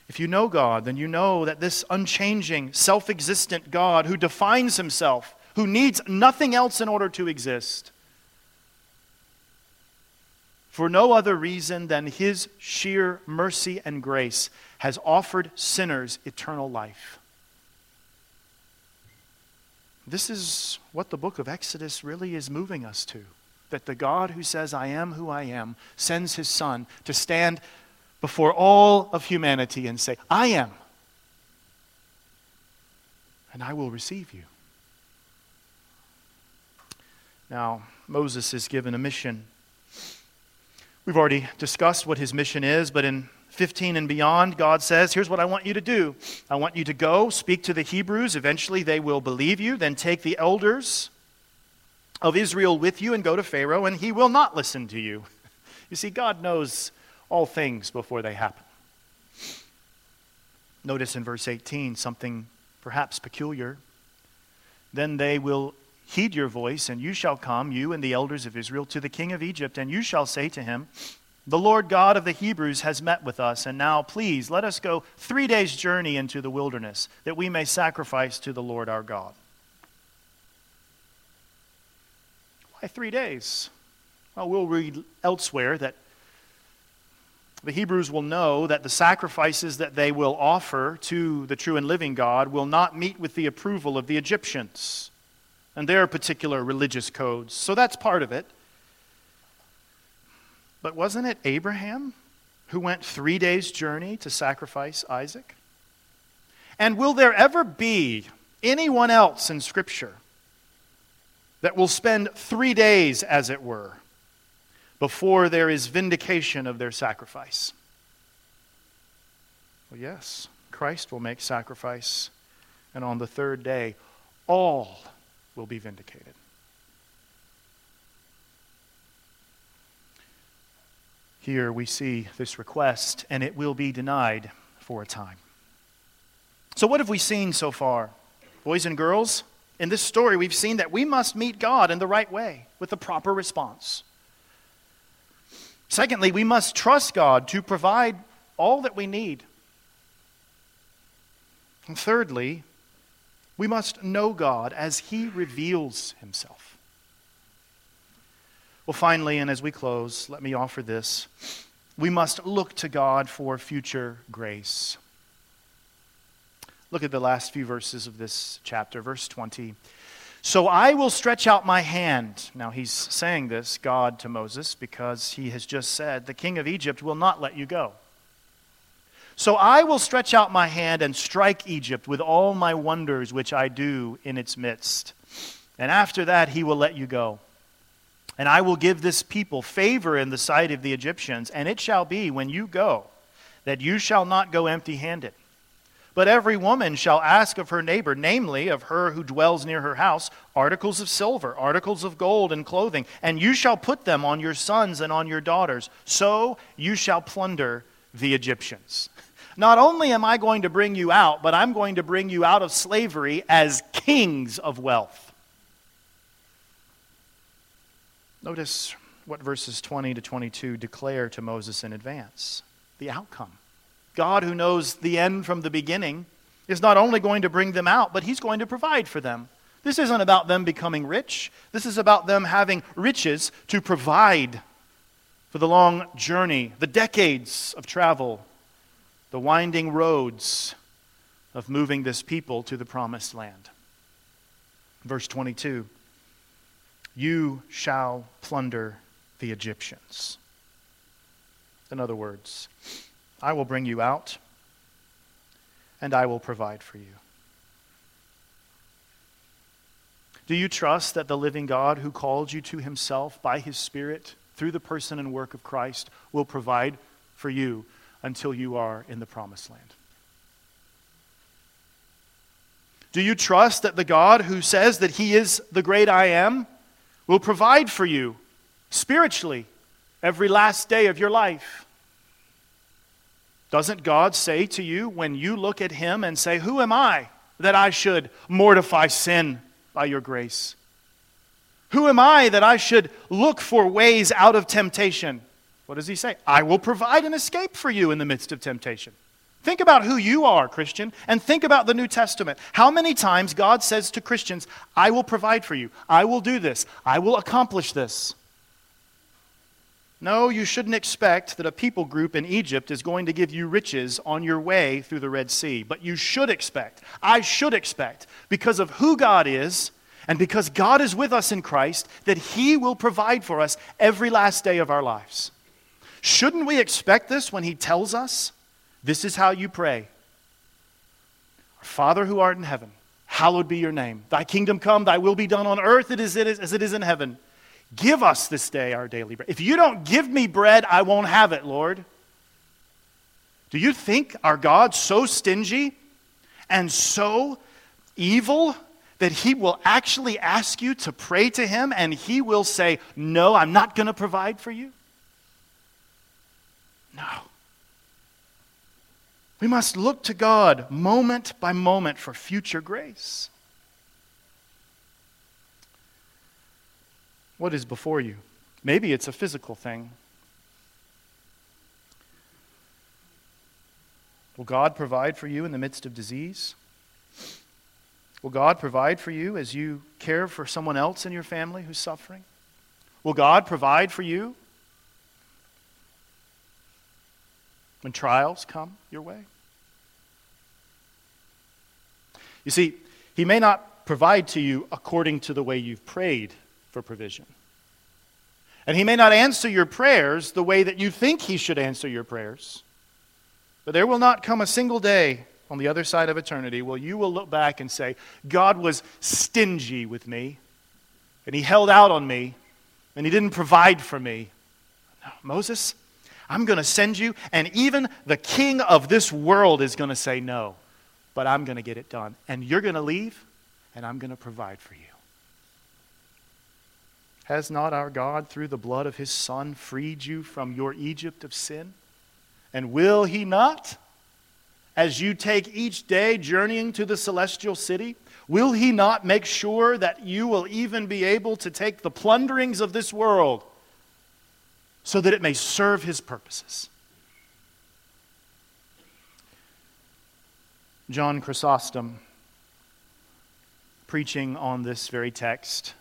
If 0.07 0.21
you 0.21 0.27
know 0.27 0.49
God, 0.49 0.85
then 0.85 0.99
you 0.99 1.09
know 1.09 1.47
that 1.47 1.61
this 1.61 1.83
unchanging, 1.89 2.75
self 2.75 3.09
existent 3.09 3.71
God 3.71 4.05
who 4.05 4.19
defines 4.19 4.77
himself, 4.77 5.35
who 5.57 5.67
needs 5.67 6.03
nothing 6.07 6.55
else 6.55 6.83
in 6.83 6.91
order 6.91 7.09
to 7.09 7.27
exist, 7.27 7.91
for 10.79 10.89
no 10.89 11.11
other 11.11 11.35
reason 11.35 11.89
than 11.89 12.07
his 12.07 12.49
sheer 12.57 13.21
mercy 13.27 13.81
and 13.85 14.01
grace, 14.01 14.49
has 14.79 14.97
offered 15.05 15.51
sinners 15.57 16.21
eternal 16.25 16.71
life. 16.71 17.19
This 20.07 20.31
is 20.31 20.79
what 20.93 21.11
the 21.11 21.17
book 21.17 21.41
of 21.41 21.49
Exodus 21.49 22.05
really 22.05 22.37
is 22.37 22.49
moving 22.49 22.85
us 22.85 23.05
to. 23.07 23.25
That 23.71 23.87
the 23.87 23.97
God 23.97 24.31
who 24.31 24.45
says, 24.45 24.73
I 24.73 24.87
am 24.87 25.15
who 25.15 25.29
I 25.29 25.43
am, 25.43 25.75
sends 25.97 26.37
his 26.37 26.49
Son 26.49 26.87
to 27.07 27.13
stand 27.13 27.61
before 28.21 28.53
all 28.55 29.11
of 29.13 29.25
humanity 29.25 29.89
and 29.89 29.99
say, 29.99 30.17
I 30.31 30.47
am, 30.47 30.71
and 33.53 33.65
I 33.65 33.73
will 33.73 33.91
receive 33.91 34.33
you. 34.33 34.45
Now, 37.51 37.83
Moses 38.07 38.55
is 38.55 38.69
given 38.69 38.95
a 38.95 38.99
mission. 38.99 39.47
We've 41.09 41.17
already 41.17 41.49
discussed 41.57 42.07
what 42.07 42.19
his 42.19 42.35
mission 42.35 42.63
is, 42.63 42.91
but 42.91 43.03
in 43.07 43.31
15 43.49 43.97
and 43.97 44.07
beyond, 44.07 44.59
God 44.59 44.83
says, 44.83 45.15
Here's 45.15 45.31
what 45.31 45.41
I 45.41 45.47
want 45.47 45.65
you 45.65 45.73
to 45.73 45.81
do. 45.81 46.15
I 46.51 46.57
want 46.57 46.77
you 46.77 46.85
to 46.85 46.93
go, 46.93 47.31
speak 47.31 47.63
to 47.63 47.73
the 47.73 47.81
Hebrews. 47.81 48.37
Eventually, 48.37 48.83
they 48.83 49.01
will 49.01 49.23
believe 49.23 49.59
you. 49.59 49.79
Then 49.79 49.95
take 49.95 50.21
the 50.21 50.37
elders 50.37 51.09
of 52.21 52.37
Israel 52.37 52.79
with 52.79 53.01
you 53.01 53.15
and 53.15 53.25
go 53.25 53.37
to 53.37 53.43
Pharaoh, 53.43 53.87
and 53.87 53.97
he 53.97 54.13
will 54.13 54.29
not 54.29 54.55
listen 54.55 54.87
to 54.89 55.01
you. 55.01 55.25
You 55.89 55.97
see, 55.97 56.11
God 56.11 56.43
knows 56.43 56.93
all 57.31 57.47
things 57.47 57.91
before 57.91 58.21
they 58.21 58.35
happen. 58.35 58.65
Notice 60.85 61.17
in 61.17 61.25
verse 61.25 61.49
18 61.49 61.97
something 61.97 62.49
perhaps 62.83 63.19
peculiar. 63.19 63.79
Then 64.93 65.17
they 65.17 65.39
will 65.39 65.73
heed 66.09 66.35
your 66.35 66.49
voice, 66.49 66.89
and 66.89 67.03
you 67.03 67.13
shall 67.13 67.37
come, 67.37 67.71
you 67.71 67.93
and 67.93 68.03
the 68.03 68.15
elders 68.15 68.47
of 68.47 68.57
Israel, 68.57 68.87
to 68.87 68.99
the 69.01 69.11
king 69.11 69.31
of 69.33 69.43
Egypt, 69.43 69.77
and 69.77 69.91
you 69.91 70.01
shall 70.01 70.25
say 70.25 70.49
to 70.49 70.63
him, 70.63 70.89
The 71.47 71.59
Lord 71.59 71.91
God 71.91 72.17
of 72.17 72.25
the 72.25 72.33
Hebrews 72.33 72.81
has 72.81 73.03
met 73.03 73.23
with 73.23 73.39
us, 73.39 73.67
and 73.67 73.77
now 73.77 74.03
please 74.03 74.51
let 74.51 74.65
us 74.65 74.81
go 74.81 75.03
three 75.19 75.47
days' 75.47 75.77
journey 75.77 76.17
into 76.17 76.41
the 76.41 76.51
wilderness, 76.51 77.11
that 77.25 77.37
we 77.37 77.51
may 77.51 77.67
sacrifice 77.67 78.39
to 78.39 78.55
the 78.55 78.63
Lord 78.63 78.89
our 78.89 79.03
God. 79.03 79.35
Why 82.81 82.89
three 82.89 83.11
days? 83.11 83.69
Well, 84.35 84.49
we'll 84.49 84.67
read 84.67 85.05
elsewhere 85.23 85.77
that 85.77 85.95
the 87.63 87.73
Hebrews 87.73 88.11
will 88.11 88.23
know 88.23 88.67
that 88.67 88.83
the 88.83 88.89
sacrifices 88.89 89.77
that 89.77 89.95
they 89.95 90.11
will 90.11 90.37
offer 90.37 90.97
to 91.03 91.45
the 91.47 91.57
true 91.57 91.77
and 91.77 91.87
living 91.87 92.15
God 92.15 92.49
will 92.49 92.67
not 92.67 92.97
meet 92.97 93.21
with 93.21 93.35
the 93.35 93.45
approval 93.45 93.99
of 93.99 94.07
the 94.07 94.17
Egyptians 94.17 95.11
and 95.79 95.89
their 95.89 96.09
particular 96.09 96.65
religious 96.65 97.09
codes. 97.09 97.55
So 97.55 97.73
that's 97.73 97.95
part 97.95 98.25
of 98.25 98.33
it. 98.33 98.47
But 100.83 100.97
wasn't 100.97 101.29
it 101.29 101.39
Abraham 101.45 102.15
who 102.71 102.81
went 102.81 103.05
three 103.05 103.39
days' 103.39 103.71
journey 103.71 104.17
to 104.17 104.29
sacrifice 104.29 105.05
Isaac? 105.09 105.55
And 106.81 106.99
will 106.99 107.15
there 107.15 107.33
ever 107.33 107.63
be 107.63 108.25
anyone 108.61 109.13
else 109.13 109.51
in 109.51 109.61
Scripture 109.61 110.15
that 111.61 111.77
will 111.77 111.87
spend 111.87 112.31
three 112.35 112.75
days, 112.75 113.23
as 113.23 113.49
it 113.49 113.63
were, 113.63 113.99
before 114.99 115.49
there 115.49 115.71
is 115.71 115.87
vindication 115.87 116.67
of 116.67 116.79
their 116.79 116.91
sacrifice? 116.91 117.73
Well, 119.93 120.01
yes, 120.01 120.49
Christ 120.73 121.13
will 121.13 121.21
make 121.21 121.41
sacrifice, 121.41 122.31
and 122.97 123.05
on 123.05 123.19
the 123.19 123.29
third 123.29 123.63
day, 123.63 123.95
all 124.49 125.03
will 125.59 125.67
be 125.67 125.81
vindicated. 125.81 126.35
Here 131.41 131.73
we 131.73 131.85
see 131.85 132.29
this 132.37 132.61
request, 132.61 133.25
and 133.29 133.43
it 133.43 133.57
will 133.57 133.75
be 133.75 133.91
denied 133.91 134.53
for 134.79 135.03
a 135.03 135.07
time. 135.07 135.37
So, 136.77 136.87
what 136.87 137.01
have 137.01 137.09
we 137.09 137.19
seen 137.19 137.53
so 137.53 137.73
far? 137.73 138.11
Boys 138.63 138.87
and 138.87 138.97
girls, 138.97 139.43
in 139.81 139.89
this 139.89 140.01
story, 140.01 140.37
we've 140.37 140.55
seen 140.55 140.77
that 140.77 140.93
we 140.93 141.05
must 141.05 141.35
meet 141.35 141.59
God 141.59 141.91
in 141.91 141.99
the 141.99 142.07
right 142.07 142.31
way 142.31 142.67
with 142.79 142.91
the 142.91 142.97
proper 142.97 143.35
response. 143.35 144.05
Secondly, 145.89 146.31
we 146.31 146.45
must 146.45 146.77
trust 146.77 147.15
God 147.15 147.49
to 147.49 147.63
provide 147.63 148.17
all 148.57 148.83
that 148.83 148.95
we 148.95 149.09
need. 149.09 149.43
And 151.89 151.99
thirdly, 151.99 152.63
we 153.59 153.67
must 153.67 154.03
know 154.03 154.33
God 154.33 154.73
as 154.73 155.01
He 155.01 155.29
reveals 155.29 156.15
Himself. 156.21 156.79
Well, 158.87 158.95
finally, 158.95 159.37
and 159.37 159.51
as 159.51 159.61
we 159.61 159.71
close, 159.71 160.31
let 160.31 160.43
me 160.43 160.55
offer 160.55 160.81
this. 160.81 161.29
We 161.99 162.09
must 162.09 162.47
look 162.47 162.73
to 162.77 162.89
God 162.89 163.29
for 163.29 163.59
future 163.59 164.19
grace. 164.31 164.97
Look 166.91 167.03
at 167.03 167.11
the 167.11 167.21
last 167.21 167.53
few 167.53 167.67
verses 167.67 168.07
of 168.07 168.17
this 168.17 168.61
chapter, 168.65 169.03
verse 169.03 169.29
20. 169.29 169.75
So 170.41 170.69
I 170.69 170.95
will 170.95 171.11
stretch 171.11 171.47
out 171.47 171.67
my 171.67 171.83
hand. 171.83 172.51
Now 172.55 172.71
he's 172.71 172.93
saying 172.93 173.49
this, 173.49 173.77
God, 173.77 174.19
to 174.21 174.29
Moses, 174.29 174.75
because 174.75 175.33
he 175.33 175.51
has 175.51 175.67
just 175.67 175.91
said, 175.91 176.25
The 176.25 176.33
king 176.33 176.57
of 176.57 176.67
Egypt 176.67 177.03
will 177.03 177.17
not 177.17 177.43
let 177.43 177.57
you 177.57 177.67
go. 177.67 177.93
So 179.39 179.55
I 179.55 179.85
will 179.85 180.01
stretch 180.01 180.35
out 180.35 180.51
my 180.51 180.67
hand 180.67 181.01
and 181.01 181.15
strike 181.15 181.69
Egypt 181.69 182.09
with 182.09 182.21
all 182.21 182.55
my 182.55 182.75
wonders 182.75 183.33
which 183.33 183.53
I 183.53 183.69
do 183.69 184.19
in 184.25 184.37
its 184.37 184.57
midst. 184.57 185.13
And 185.79 185.93
after 185.93 186.25
that, 186.25 186.49
he 186.49 186.65
will 186.65 186.75
let 186.75 186.97
you 186.97 187.07
go. 187.07 187.39
And 188.37 188.49
I 188.49 188.63
will 188.63 188.75
give 188.75 189.01
this 189.01 189.23
people 189.23 189.63
favor 189.63 190.19
in 190.19 190.31
the 190.31 190.39
sight 190.39 190.73
of 190.73 190.83
the 190.83 190.93
Egyptians. 190.93 191.51
And 191.51 191.69
it 191.69 191.79
shall 191.79 192.05
be 192.05 192.33
when 192.33 192.49
you 192.49 192.67
go 192.67 193.05
that 193.63 193.81
you 193.81 194.01
shall 194.01 194.25
not 194.25 194.51
go 194.51 194.67
empty 194.67 194.97
handed 194.97 195.35
But 196.15 196.27
every 196.27 196.57
woman 196.57 196.97
shall 196.97 197.21
ask 197.21 197.59
of 197.59 197.71
her 197.71 197.81
neighbor, 197.81 198.17
namely 198.17 198.67
of 198.67 198.85
her 198.85 199.13
who 199.13 199.23
dwells 199.23 199.65
near 199.65 199.83
her 199.83 199.95
house, 199.95 200.31
articles 200.57 201.01
of 201.01 201.09
silver, 201.09 201.55
articles 201.55 202.03
of 202.03 202.19
gold, 202.19 202.51
and 202.51 202.67
clothing, 202.67 203.07
and 203.23 203.41
you 203.41 203.55
shall 203.55 203.77
put 203.77 204.05
them 204.05 204.25
on 204.25 204.41
your 204.41 204.55
sons 204.55 205.01
and 205.01 205.13
on 205.13 205.29
your 205.29 205.41
daughters. 205.41 205.91
So 206.05 206.59
you 206.77 206.97
shall 206.97 207.23
plunder 207.23 207.85
the 208.13 208.35
Egyptians. 208.35 209.11
Not 209.59 209.77
only 209.77 210.13
am 210.13 210.25
I 210.25 210.37
going 210.37 210.63
to 210.63 210.71
bring 210.71 210.95
you 210.95 211.11
out, 211.11 211.43
but 211.43 211.53
I'm 211.53 211.73
going 211.73 211.97
to 211.97 212.05
bring 212.05 212.31
you 212.31 212.45
out 212.45 212.63
of 212.63 212.71
slavery 212.71 213.43
as 213.49 213.83
kings 213.93 214.61
of 214.61 214.79
wealth. 214.79 215.33
Notice 218.41 218.95
what 219.27 219.43
verses 219.43 219.81
20 219.81 220.15
to 220.15 220.21
22 220.21 220.77
declare 220.77 221.29
to 221.31 221.43
Moses 221.43 221.83
in 221.83 221.93
advance 221.93 222.63
the 223.01 223.11
outcome. 223.11 223.51
God, 224.15 224.45
who 224.45 224.55
knows 224.55 224.95
the 224.95 225.19
end 225.19 225.45
from 225.45 225.63
the 225.63 225.71
beginning, 225.71 226.27
is 226.69 226.81
not 226.81 226.97
only 226.97 227.19
going 227.19 227.43
to 227.43 227.49
bring 227.49 227.73
them 227.73 227.89
out, 227.89 228.13
but 228.13 228.23
He's 228.23 228.39
going 228.39 228.61
to 228.61 228.67
provide 228.67 229.09
for 229.09 229.21
them. 229.21 229.49
This 229.83 229.99
isn't 229.99 230.21
about 230.21 230.47
them 230.47 230.63
becoming 230.63 231.05
rich. 231.05 231.51
This 231.73 231.85
is 231.85 231.99
about 231.99 232.29
them 232.29 232.45
having 232.45 232.85
riches 232.95 233.51
to 233.69 233.81
provide 233.81 234.63
for 235.51 235.59
the 235.59 235.69
long 235.69 236.07
journey, 236.15 236.73
the 236.79 236.87
decades 236.87 237.75
of 237.77 237.87
travel, 237.87 238.45
the 239.31 239.41
winding 239.41 239.91
roads 239.91 240.75
of 241.55 241.69
moving 241.69 242.03
this 242.03 242.23
people 242.23 242.63
to 242.65 242.77
the 242.77 242.85
promised 242.85 243.35
land. 243.35 243.71
Verse 245.05 245.27
22 245.29 245.87
You 247.15 247.63
shall 247.69 248.27
plunder 248.41 248.99
the 249.39 249.51
Egyptians. 249.51 250.39
In 251.91 252.01
other 252.01 252.15
words, 252.15 252.69
I 253.43 253.53
will 253.53 253.65
bring 253.65 253.87
you 253.87 254.01
out, 254.01 254.39
and 256.01 256.13
I 256.13 256.27
will 256.27 256.41
provide 256.41 256.83
for 256.83 256.99
you. 256.99 257.15
Do 260.47 260.55
you 260.55 260.69
trust 260.69 261.15
that 261.15 261.29
the 261.29 261.37
living 261.37 261.67
God 261.67 261.99
who 261.99 262.11
called 262.11 262.53
you 262.53 262.61
to 262.63 262.79
himself 262.79 263.41
by 263.43 263.59
his 263.59 263.77
Spirit 263.77 264.35
through 264.57 264.73
the 264.73 264.81
person 264.81 265.19
and 265.19 265.33
work 265.33 265.55
of 265.55 265.63
Christ 265.63 266.11
will 266.33 266.47
provide 266.47 266.97
for 267.37 267.51
you 267.51 267.85
until 268.23 268.53
you 268.53 268.77
are 268.77 269.05
in 269.09 269.21
the 269.21 269.27
promised 269.27 269.71
land? 269.71 269.83
Do 273.13 273.21
you 273.23 273.35
trust 273.35 273.83
that 273.83 273.97
the 273.97 274.05
God 274.05 274.43
who 274.43 274.61
says 274.61 274.99
that 274.99 275.13
he 275.13 275.35
is 275.35 275.63
the 275.73 275.83
great 275.83 276.09
I 276.09 276.27
am 276.27 276.67
will 277.27 277.41
provide 277.41 277.91
for 277.91 278.05
you 278.05 278.37
spiritually 278.91 279.67
every 280.23 280.49
last 280.49 280.89
day 280.89 281.07
of 281.07 281.19
your 281.19 281.31
life? 281.31 281.87
Doesn't 283.71 284.03
God 284.03 284.35
say 284.35 284.67
to 284.67 284.83
you 284.83 285.09
when 285.09 285.35
you 285.35 285.57
look 285.57 285.83
at 285.83 285.93
Him 285.93 286.25
and 286.25 286.39
say, 286.39 286.59
Who 286.59 286.81
am 286.81 286.93
I 286.93 287.29
that 287.61 287.75
I 287.75 287.91
should 287.91 288.31
mortify 288.49 289.09
sin 289.09 289.61
by 289.93 290.07
your 290.07 290.21
grace? 290.21 290.75
Who 291.91 292.09
am 292.09 292.19
I 292.19 292.49
that 292.51 292.63
I 292.63 292.77
should 292.77 293.11
look 293.31 293.61
for 293.61 293.87
ways 293.87 294.33
out 294.33 294.57
of 294.57 294.67
temptation? 294.67 295.43
What 295.89 295.95
does 295.95 296.07
He 296.07 296.17
say? 296.17 296.37
I 296.47 296.65
will 296.65 296.79
provide 296.79 297.25
an 297.25 297.33
escape 297.33 297.75
for 297.75 297.91
you 297.91 298.11
in 298.11 298.19
the 298.19 298.27
midst 298.27 298.53
of 298.53 298.61
temptation. 298.61 299.15
Think 299.63 299.81
about 299.81 300.05
who 300.05 300.19
you 300.19 300.45
are, 300.45 300.69
Christian, 300.69 301.15
and 301.27 301.43
think 301.43 301.65
about 301.65 301.87
the 301.87 301.95
New 301.95 302.07
Testament. 302.07 302.59
How 302.73 302.91
many 302.91 303.15
times 303.15 303.55
God 303.55 303.83
says 303.83 304.11
to 304.11 304.21
Christians, 304.21 304.67
I 304.95 305.11
will 305.11 305.25
provide 305.25 305.65
for 305.65 305.75
you, 305.75 305.89
I 306.07 306.27
will 306.27 306.43
do 306.43 306.59
this, 306.59 306.85
I 307.07 307.21
will 307.21 307.39
accomplish 307.39 307.93
this. 307.93 308.35
No, 310.21 310.51
you 310.51 310.67
shouldn't 310.67 310.95
expect 310.95 311.57
that 311.57 311.65
a 311.65 311.73
people 311.73 312.05
group 312.05 312.37
in 312.37 312.45
Egypt 312.45 312.91
is 312.91 313.03
going 313.03 313.25
to 313.25 313.33
give 313.33 313.51
you 313.51 313.67
riches 313.67 314.21
on 314.27 314.43
your 314.43 314.61
way 314.61 315.01
through 315.01 315.21
the 315.21 315.31
Red 315.31 315.51
Sea. 315.51 315.85
But 315.85 316.05
you 316.05 316.17
should 316.17 316.51
expect, 316.51 317.03
I 317.23 317.41
should 317.41 317.73
expect, 317.73 318.27
because 318.51 318.79
of 318.79 318.91
who 318.91 319.17
God 319.17 319.47
is 319.47 319.91
and 320.27 320.39
because 320.39 320.69
God 320.69 321.01
is 321.01 321.17
with 321.17 321.33
us 321.33 321.51
in 321.51 321.63
Christ, 321.63 322.09
that 322.27 322.37
He 322.37 322.77
will 322.77 322.95
provide 322.95 323.43
for 323.43 323.59
us 323.63 323.79
every 323.99 324.29
last 324.29 324.65
day 324.65 324.77
of 324.77 324.91
our 324.91 325.03
lives. 325.03 325.51
Shouldn't 326.21 326.67
we 326.67 326.81
expect 326.81 327.29
this 327.29 327.53
when 327.53 327.65
He 327.65 327.75
tells 327.75 328.15
us, 328.15 328.53
This 329.03 329.25
is 329.25 329.37
how 329.37 329.51
you 329.51 329.69
pray? 329.69 330.09
Our 331.79 331.85
Father 331.85 332.25
who 332.25 332.41
art 332.41 332.57
in 332.57 332.65
heaven, 332.65 332.91
hallowed 333.27 333.69
be 333.69 333.79
your 333.79 333.93
name. 333.93 334.25
Thy 334.31 334.45
kingdom 334.45 334.79
come, 334.79 335.05
thy 335.05 335.19
will 335.19 335.37
be 335.37 335.47
done 335.47 335.67
on 335.67 335.81
earth 335.81 336.11
as 336.11 336.37
it 336.37 336.83
is 336.83 336.93
in 336.93 337.03
heaven. 337.03 337.39
Give 337.95 338.23
us 338.23 338.49
this 338.49 338.69
day 338.69 338.93
our 338.93 339.09
daily 339.09 339.35
bread. 339.35 339.49
If 339.49 339.61
you 339.61 339.77
don't 339.77 340.05
give 340.05 340.29
me 340.29 340.47
bread, 340.47 340.85
I 340.85 341.03
won't 341.03 341.27
have 341.27 341.53
it, 341.53 341.65
Lord. 341.65 342.05
Do 343.71 343.79
you 343.79 343.93
think 343.93 344.37
our 344.43 344.57
God's 344.57 344.99
so 344.99 345.27
stingy 345.27 345.95
and 346.69 346.91
so 346.91 347.59
evil 348.17 348.77
that 349.19 349.33
he 349.33 349.55
will 349.55 349.81
actually 349.85 350.39
ask 350.39 350.81
you 350.81 350.95
to 350.95 351.13
pray 351.13 351.51
to 351.51 351.67
him 351.67 351.93
and 351.97 352.13
he 352.13 352.41
will 352.41 352.65
say, 352.65 352.99
No, 353.17 353.55
I'm 353.55 353.73
not 353.73 353.95
going 353.95 354.07
to 354.07 354.15
provide 354.15 354.61
for 354.61 354.71
you? 354.71 354.93
No. 357.19 357.43
We 359.61 359.67
must 359.67 359.97
look 359.97 360.23
to 360.23 360.35
God 360.35 360.89
moment 360.89 361.53
by 361.59 361.73
moment 361.73 362.17
for 362.17 362.33
future 362.33 362.81
grace. 362.81 363.51
What 367.59 367.75
is 367.75 367.85
before 367.85 368.21
you? 368.21 368.37
Maybe 368.85 369.13
it's 369.13 369.27
a 369.27 369.33
physical 369.33 369.75
thing. 369.75 370.11
Will 374.57 374.65
God 374.65 374.95
provide 374.95 375.37
for 375.37 375.49
you 375.49 375.65
in 375.65 375.73
the 375.73 375.79
midst 375.79 376.07
of 376.07 376.15
disease? 376.15 376.77
Will 378.43 378.51
God 378.51 378.79
provide 378.79 379.19
for 379.19 379.33
you 379.33 379.57
as 379.57 379.75
you 379.75 380.03
care 380.21 380.47
for 380.47 380.67
someone 380.67 380.97
else 380.97 381.27
in 381.27 381.33
your 381.33 381.43
family 381.43 381.83
who's 381.83 381.99
suffering? 381.99 382.45
Will 383.25 383.35
God 383.35 383.67
provide 383.67 384.13
for 384.13 384.23
you 384.23 384.55
when 388.03 388.13
trials 388.13 388.65
come 388.65 388.97
your 389.11 389.23
way? 389.23 389.45
You 392.65 392.71
see, 392.71 392.95
He 393.35 393.45
may 393.45 393.59
not 393.59 394.07
provide 394.07 394.49
to 394.49 394.61
you 394.61 394.87
according 394.91 395.41
to 395.41 395.55
the 395.55 395.63
way 395.63 395.79
you've 395.79 396.05
prayed 396.07 396.53
for 396.93 397.03
provision. 397.03 397.47
And 398.87 398.97
He 398.97 399.05
may 399.05 399.17
not 399.17 399.33
answer 399.33 399.69
your 399.69 399.87
prayers 399.87 400.53
the 400.53 400.63
way 400.63 400.83
that 400.83 400.99
you 400.99 401.11
think 401.11 401.43
He 401.43 401.57
should 401.57 401.79
answer 401.79 402.09
your 402.09 402.25
prayers. 402.25 402.83
But 403.85 403.93
there 403.93 404.07
will 404.07 404.19
not 404.19 404.43
come 404.43 404.61
a 404.61 404.67
single 404.67 405.01
day 405.01 405.47
on 405.71 405.79
the 405.79 405.89
other 405.89 406.05
side 406.05 406.29
of 406.29 406.37
eternity 406.37 406.83
where 406.83 406.99
you 406.99 407.19
will 407.19 407.33
look 407.33 407.51
back 407.51 407.81
and 407.81 407.91
say, 407.91 408.17
God 408.49 408.79
was 408.79 409.03
stingy 409.21 410.07
with 410.07 410.27
me, 410.27 410.59
and 411.47 411.55
He 411.55 411.63
held 411.63 411.91
out 411.91 412.11
on 412.11 412.27
me, 412.27 412.55
and 413.17 413.27
He 413.27 413.31
didn't 413.31 413.51
provide 413.51 414.01
for 414.01 414.19
me. 414.19 414.51
Moses, 415.43 415.95
I'm 416.49 416.65
going 416.65 416.79
to 416.79 416.85
send 416.85 417.19
you, 417.19 417.35
and 417.53 417.71
even 417.75 418.09
the 418.25 418.37
king 418.37 418.81
of 418.81 419.09
this 419.09 419.31
world 419.33 419.83
is 419.83 419.97
going 419.97 420.11
to 420.11 420.17
say 420.17 420.41
no, 420.41 420.77
but 421.35 421.47
I'm 421.47 421.65
going 421.65 421.77
to 421.77 421.83
get 421.83 421.99
it 421.99 422.09
done. 422.09 422.37
And 422.49 422.65
you're 422.65 422.81
going 422.81 422.95
to 422.95 423.03
leave, 423.03 423.45
and 423.95 424.07
I'm 424.07 424.19
going 424.19 424.31
to 424.31 424.37
provide 424.37 424.79
for 424.79 424.95
you. 424.95 425.01
Has 427.45 427.71
not 427.71 427.93
our 427.93 428.11
God, 428.11 428.49
through 428.49 428.69
the 428.69 428.77
blood 428.77 429.07
of 429.07 429.17
his 429.17 429.31
Son, 429.31 429.75
freed 429.75 430.25
you 430.25 430.43
from 430.43 430.73
your 430.73 430.93
Egypt 430.95 431.45
of 431.45 431.55
sin? 431.55 431.95
And 432.75 432.93
will 432.93 433.25
he 433.25 433.45
not? 433.45 433.97
As 434.97 435.21
you 435.21 435.33
take 435.33 435.75
each 435.75 436.07
day 436.07 436.39
journeying 436.39 436.93
to 436.95 437.07
the 437.07 437.17
celestial 437.17 437.75
city, 437.75 438.17
will 438.49 438.73
he 438.73 438.93
not 438.93 439.25
make 439.25 439.45
sure 439.45 439.97
that 439.97 440.27
you 440.27 440.47
will 440.47 440.67
even 440.69 441.07
be 441.07 441.25
able 441.25 441.57
to 441.57 441.71
take 441.71 442.03
the 442.03 442.11
plunderings 442.11 442.81
of 442.81 442.93
this 442.93 443.13
world 443.13 443.63
so 445.09 445.23
that 445.23 445.33
it 445.33 445.41
may 445.41 445.55
serve 445.55 446.03
his 446.03 446.21
purposes? 446.21 446.91
John 451.09 451.41
Chrysostom, 451.41 452.19
preaching 454.07 454.55
on 454.55 454.83
this 454.83 455.09
very 455.09 455.31
text, 455.31 455.95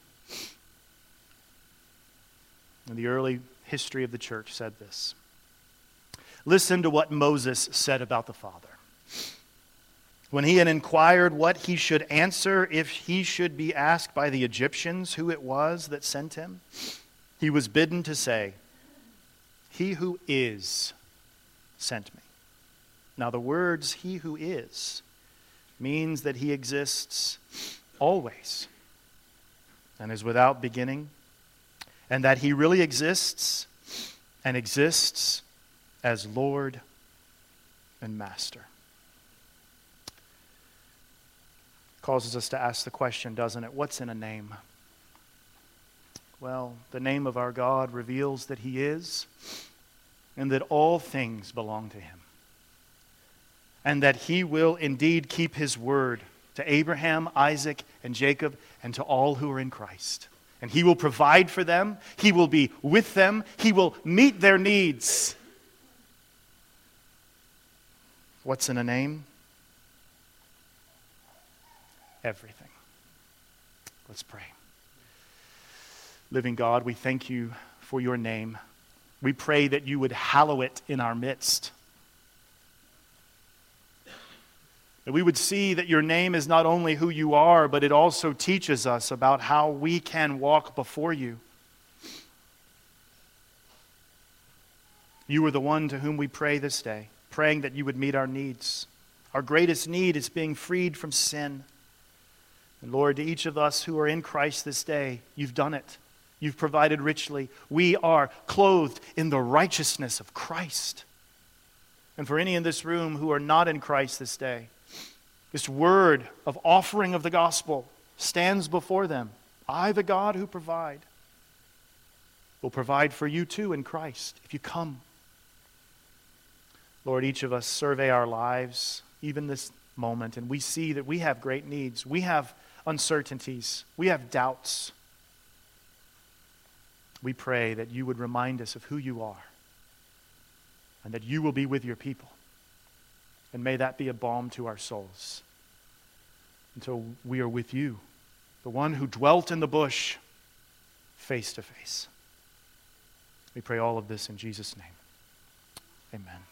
in 2.89 2.97
the 2.97 3.07
early 3.07 3.39
history 3.63 4.03
of 4.03 4.11
the 4.11 4.17
church 4.17 4.53
said 4.53 4.77
this. 4.77 5.15
Listen 6.43 6.83
to 6.83 6.89
what 6.89 7.09
Moses 7.09 7.69
said 7.71 8.01
about 8.01 8.27
the 8.27 8.33
Father. 8.33 8.67
When 10.31 10.43
he 10.43 10.57
had 10.57 10.67
inquired 10.67 11.31
what 11.31 11.55
he 11.59 11.77
should 11.77 12.01
answer 12.09 12.67
if 12.69 12.89
he 12.89 13.23
should 13.23 13.55
be 13.55 13.73
asked 13.73 14.13
by 14.13 14.29
the 14.29 14.43
Egyptians 14.43 15.13
who 15.13 15.31
it 15.31 15.41
was 15.41 15.87
that 15.87 16.03
sent 16.03 16.33
him, 16.33 16.59
he 17.39 17.49
was 17.49 17.69
bidden 17.69 18.03
to 18.03 18.13
say, 18.13 18.55
He 19.69 19.93
who 19.93 20.19
is 20.27 20.93
sent 21.77 22.13
me. 22.13 22.21
Now, 23.17 23.29
the 23.29 23.39
words 23.39 23.93
he 23.93 24.17
who 24.17 24.35
is 24.35 25.01
means 25.79 26.23
that 26.23 26.37
he 26.37 26.51
exists 26.51 27.37
always 27.99 28.67
and 29.99 30.11
is 30.11 30.23
without 30.23 30.61
beginning 30.61 31.09
and 32.09 32.23
that 32.23 32.39
he 32.39 32.53
really 32.53 32.81
exists 32.81 33.67
and 34.45 34.55
exists 34.55 35.41
as 36.03 36.25
Lord 36.25 36.81
and 38.01 38.17
Master. 38.17 38.65
causes 42.07 42.37
us 42.37 42.47
to 42.47 42.57
ask 42.57 42.85
the 42.85 42.89
question, 42.89 43.35
doesn't 43.35 43.65
it? 43.65 43.73
What's 43.73 43.99
in 43.99 44.07
a 44.07 44.15
name? 44.15 44.55
Well, 46.39 46.75
the 46.91 46.99
name 46.99 47.25
of 47.25 47.35
our 47.35 47.51
God 47.51 47.93
reveals 47.93 48.45
that 48.45 48.59
He 48.59 48.83
is 48.83 49.25
and 50.35 50.51
that 50.51 50.61
all 50.69 50.99
things 50.99 51.51
belong 51.51 51.89
to 51.89 51.97
Him. 51.97 52.19
And 53.83 54.03
that 54.03 54.15
He 54.15 54.43
will 54.43 54.75
indeed 54.75 55.29
keep 55.29 55.55
His 55.55 55.77
word 55.77 56.21
to 56.55 56.71
Abraham, 56.71 57.29
Isaac, 57.35 57.83
and 58.03 58.13
Jacob, 58.13 58.55
and 58.83 58.93
to 58.95 59.03
all 59.03 59.35
who 59.35 59.49
are 59.51 59.59
in 59.59 59.71
Christ. 59.71 60.27
And 60.61 60.69
He 60.69 60.83
will 60.83 60.95
provide 60.95 61.49
for 61.49 61.63
them, 61.63 61.97
He 62.17 62.31
will 62.31 62.47
be 62.47 62.71
with 62.81 63.13
them, 63.15 63.43
He 63.57 63.71
will 63.71 63.95
meet 64.03 64.39
their 64.39 64.57
needs. 64.59 65.35
What's 68.43 68.69
in 68.69 68.77
a 68.77 68.83
name? 68.83 69.25
Everything. 72.23 72.69
Let's 74.07 74.23
pray. 74.23 74.56
Living 76.29 76.55
God, 76.55 76.83
we 76.83 76.93
thank 76.93 77.29
you 77.29 77.53
for 77.79 78.01
your 78.01 78.17
name. 78.17 78.57
We 79.21 79.31
pray 79.31 79.69
that 79.69 79.87
you 79.87 79.99
would 79.99 80.11
hallow 80.11 80.61
it 80.61 80.81
in 80.87 80.99
our 80.99 81.15
midst. 81.15 81.71
That 85.05 85.13
we 85.13 85.23
would 85.23 85.37
see 85.37 85.73
that 85.73 85.87
your 85.87 86.01
name 86.01 86.35
is 86.35 86.49
not 86.49 86.65
only 86.65 86.95
who 86.95 87.07
you 87.07 87.33
are, 87.33 87.69
but 87.69 87.81
it 87.81 87.93
also 87.93 88.33
teaches 88.33 88.85
us 88.85 89.09
about 89.09 89.39
how 89.39 89.69
we 89.69 90.01
can 90.01 90.39
walk 90.39 90.75
before 90.75 91.13
you. 91.13 91.39
You 95.27 95.45
are 95.45 95.51
the 95.51 95.61
one 95.61 95.87
to 95.89 95.99
whom 95.99 96.17
we 96.17 96.27
pray 96.27 96.57
this 96.57 96.81
day, 96.81 97.07
praying 97.31 97.61
that 97.61 97.73
you 97.73 97.85
would 97.85 97.95
meet 97.95 98.15
our 98.15 98.27
needs. 98.27 98.85
Our 99.33 99.41
greatest 99.41 99.87
need 99.87 100.17
is 100.17 100.27
being 100.27 100.55
freed 100.55 100.97
from 100.97 101.13
sin. 101.13 101.63
And 102.81 102.91
Lord, 102.91 103.15
to 103.15 103.23
each 103.23 103.45
of 103.45 103.57
us 103.57 103.83
who 103.83 103.97
are 103.99 104.07
in 104.07 104.21
Christ 104.21 104.65
this 104.65 104.83
day, 104.83 105.21
you've 105.37 105.53
done 105.53 105.73
it. 105.73 105.97
You've 106.39 106.57
provided 106.57 107.01
richly. 107.01 107.49
We 107.69 107.95
are 107.95 108.29
clothed 108.45 108.99
in 109.15 109.29
the 109.29 109.39
righteousness 109.39 110.19
of 110.19 110.33
Christ. 110.33 111.03
And 112.17 112.27
for 112.27 112.39
any 112.39 112.55
in 112.55 112.63
this 112.63 112.85
room 112.85 113.17
who 113.17 113.31
are 113.31 113.39
not 113.39 113.67
in 113.67 113.79
Christ 113.79 114.19
this 114.19 114.37
day, 114.37 114.67
this 115.51 115.69
word 115.69 116.27
of 116.45 116.59
offering 116.63 117.13
of 117.13 117.23
the 117.23 117.29
gospel 117.29 117.87
stands 118.17 118.67
before 118.67 119.07
them. 119.07 119.31
I, 119.67 119.91
the 119.91 120.03
God 120.03 120.35
who 120.35 120.47
provide, 120.47 120.99
will 122.61 122.69
provide 122.69 123.13
for 123.13 123.27
you 123.27 123.45
too 123.45 123.73
in 123.73 123.83
Christ 123.83 124.39
if 124.45 124.53
you 124.53 124.59
come. 124.59 125.01
Lord, 127.05 127.23
each 127.23 127.43
of 127.43 127.53
us 127.53 127.65
survey 127.65 128.09
our 128.09 128.27
lives, 128.27 129.01
even 129.21 129.47
this 129.47 129.71
moment, 129.95 130.37
and 130.37 130.49
we 130.49 130.59
see 130.59 130.93
that 130.93 131.05
we 131.05 131.19
have 131.19 131.41
great 131.41 131.65
needs. 131.65 132.05
We 132.05 132.21
have 132.21 132.53
uncertainties. 132.85 133.85
We 133.95 134.07
have 134.07 134.29
doubts. 134.29 134.91
We 137.21 137.33
pray 137.33 137.73
that 137.73 137.89
you 137.89 138.05
would 138.05 138.19
remind 138.19 138.61
us 138.61 138.75
of 138.75 138.83
who 138.85 138.97
you 138.97 139.21
are 139.21 139.43
and 141.03 141.13
that 141.13 141.23
you 141.23 141.41
will 141.41 141.51
be 141.51 141.65
with 141.65 141.85
your 141.85 141.95
people. 141.95 142.29
And 143.53 143.63
may 143.63 143.77
that 143.77 143.97
be 143.97 144.07
a 144.07 144.13
balm 144.13 144.49
to 144.51 144.67
our 144.67 144.77
souls 144.77 145.41
until 146.75 147.03
we 147.25 147.39
are 147.39 147.49
with 147.49 147.73
you, 147.73 147.99
the 148.63 148.69
one 148.69 148.93
who 148.93 149.07
dwelt 149.07 149.51
in 149.51 149.59
the 149.59 149.67
bush 149.67 150.17
face 151.15 151.53
to 151.53 151.61
face. 151.61 152.07
We 153.55 153.61
pray 153.61 153.79
all 153.79 153.97
of 153.97 154.07
this 154.07 154.29
in 154.29 154.37
Jesus' 154.37 154.75
name. 154.77 154.85
Amen. 156.13 156.46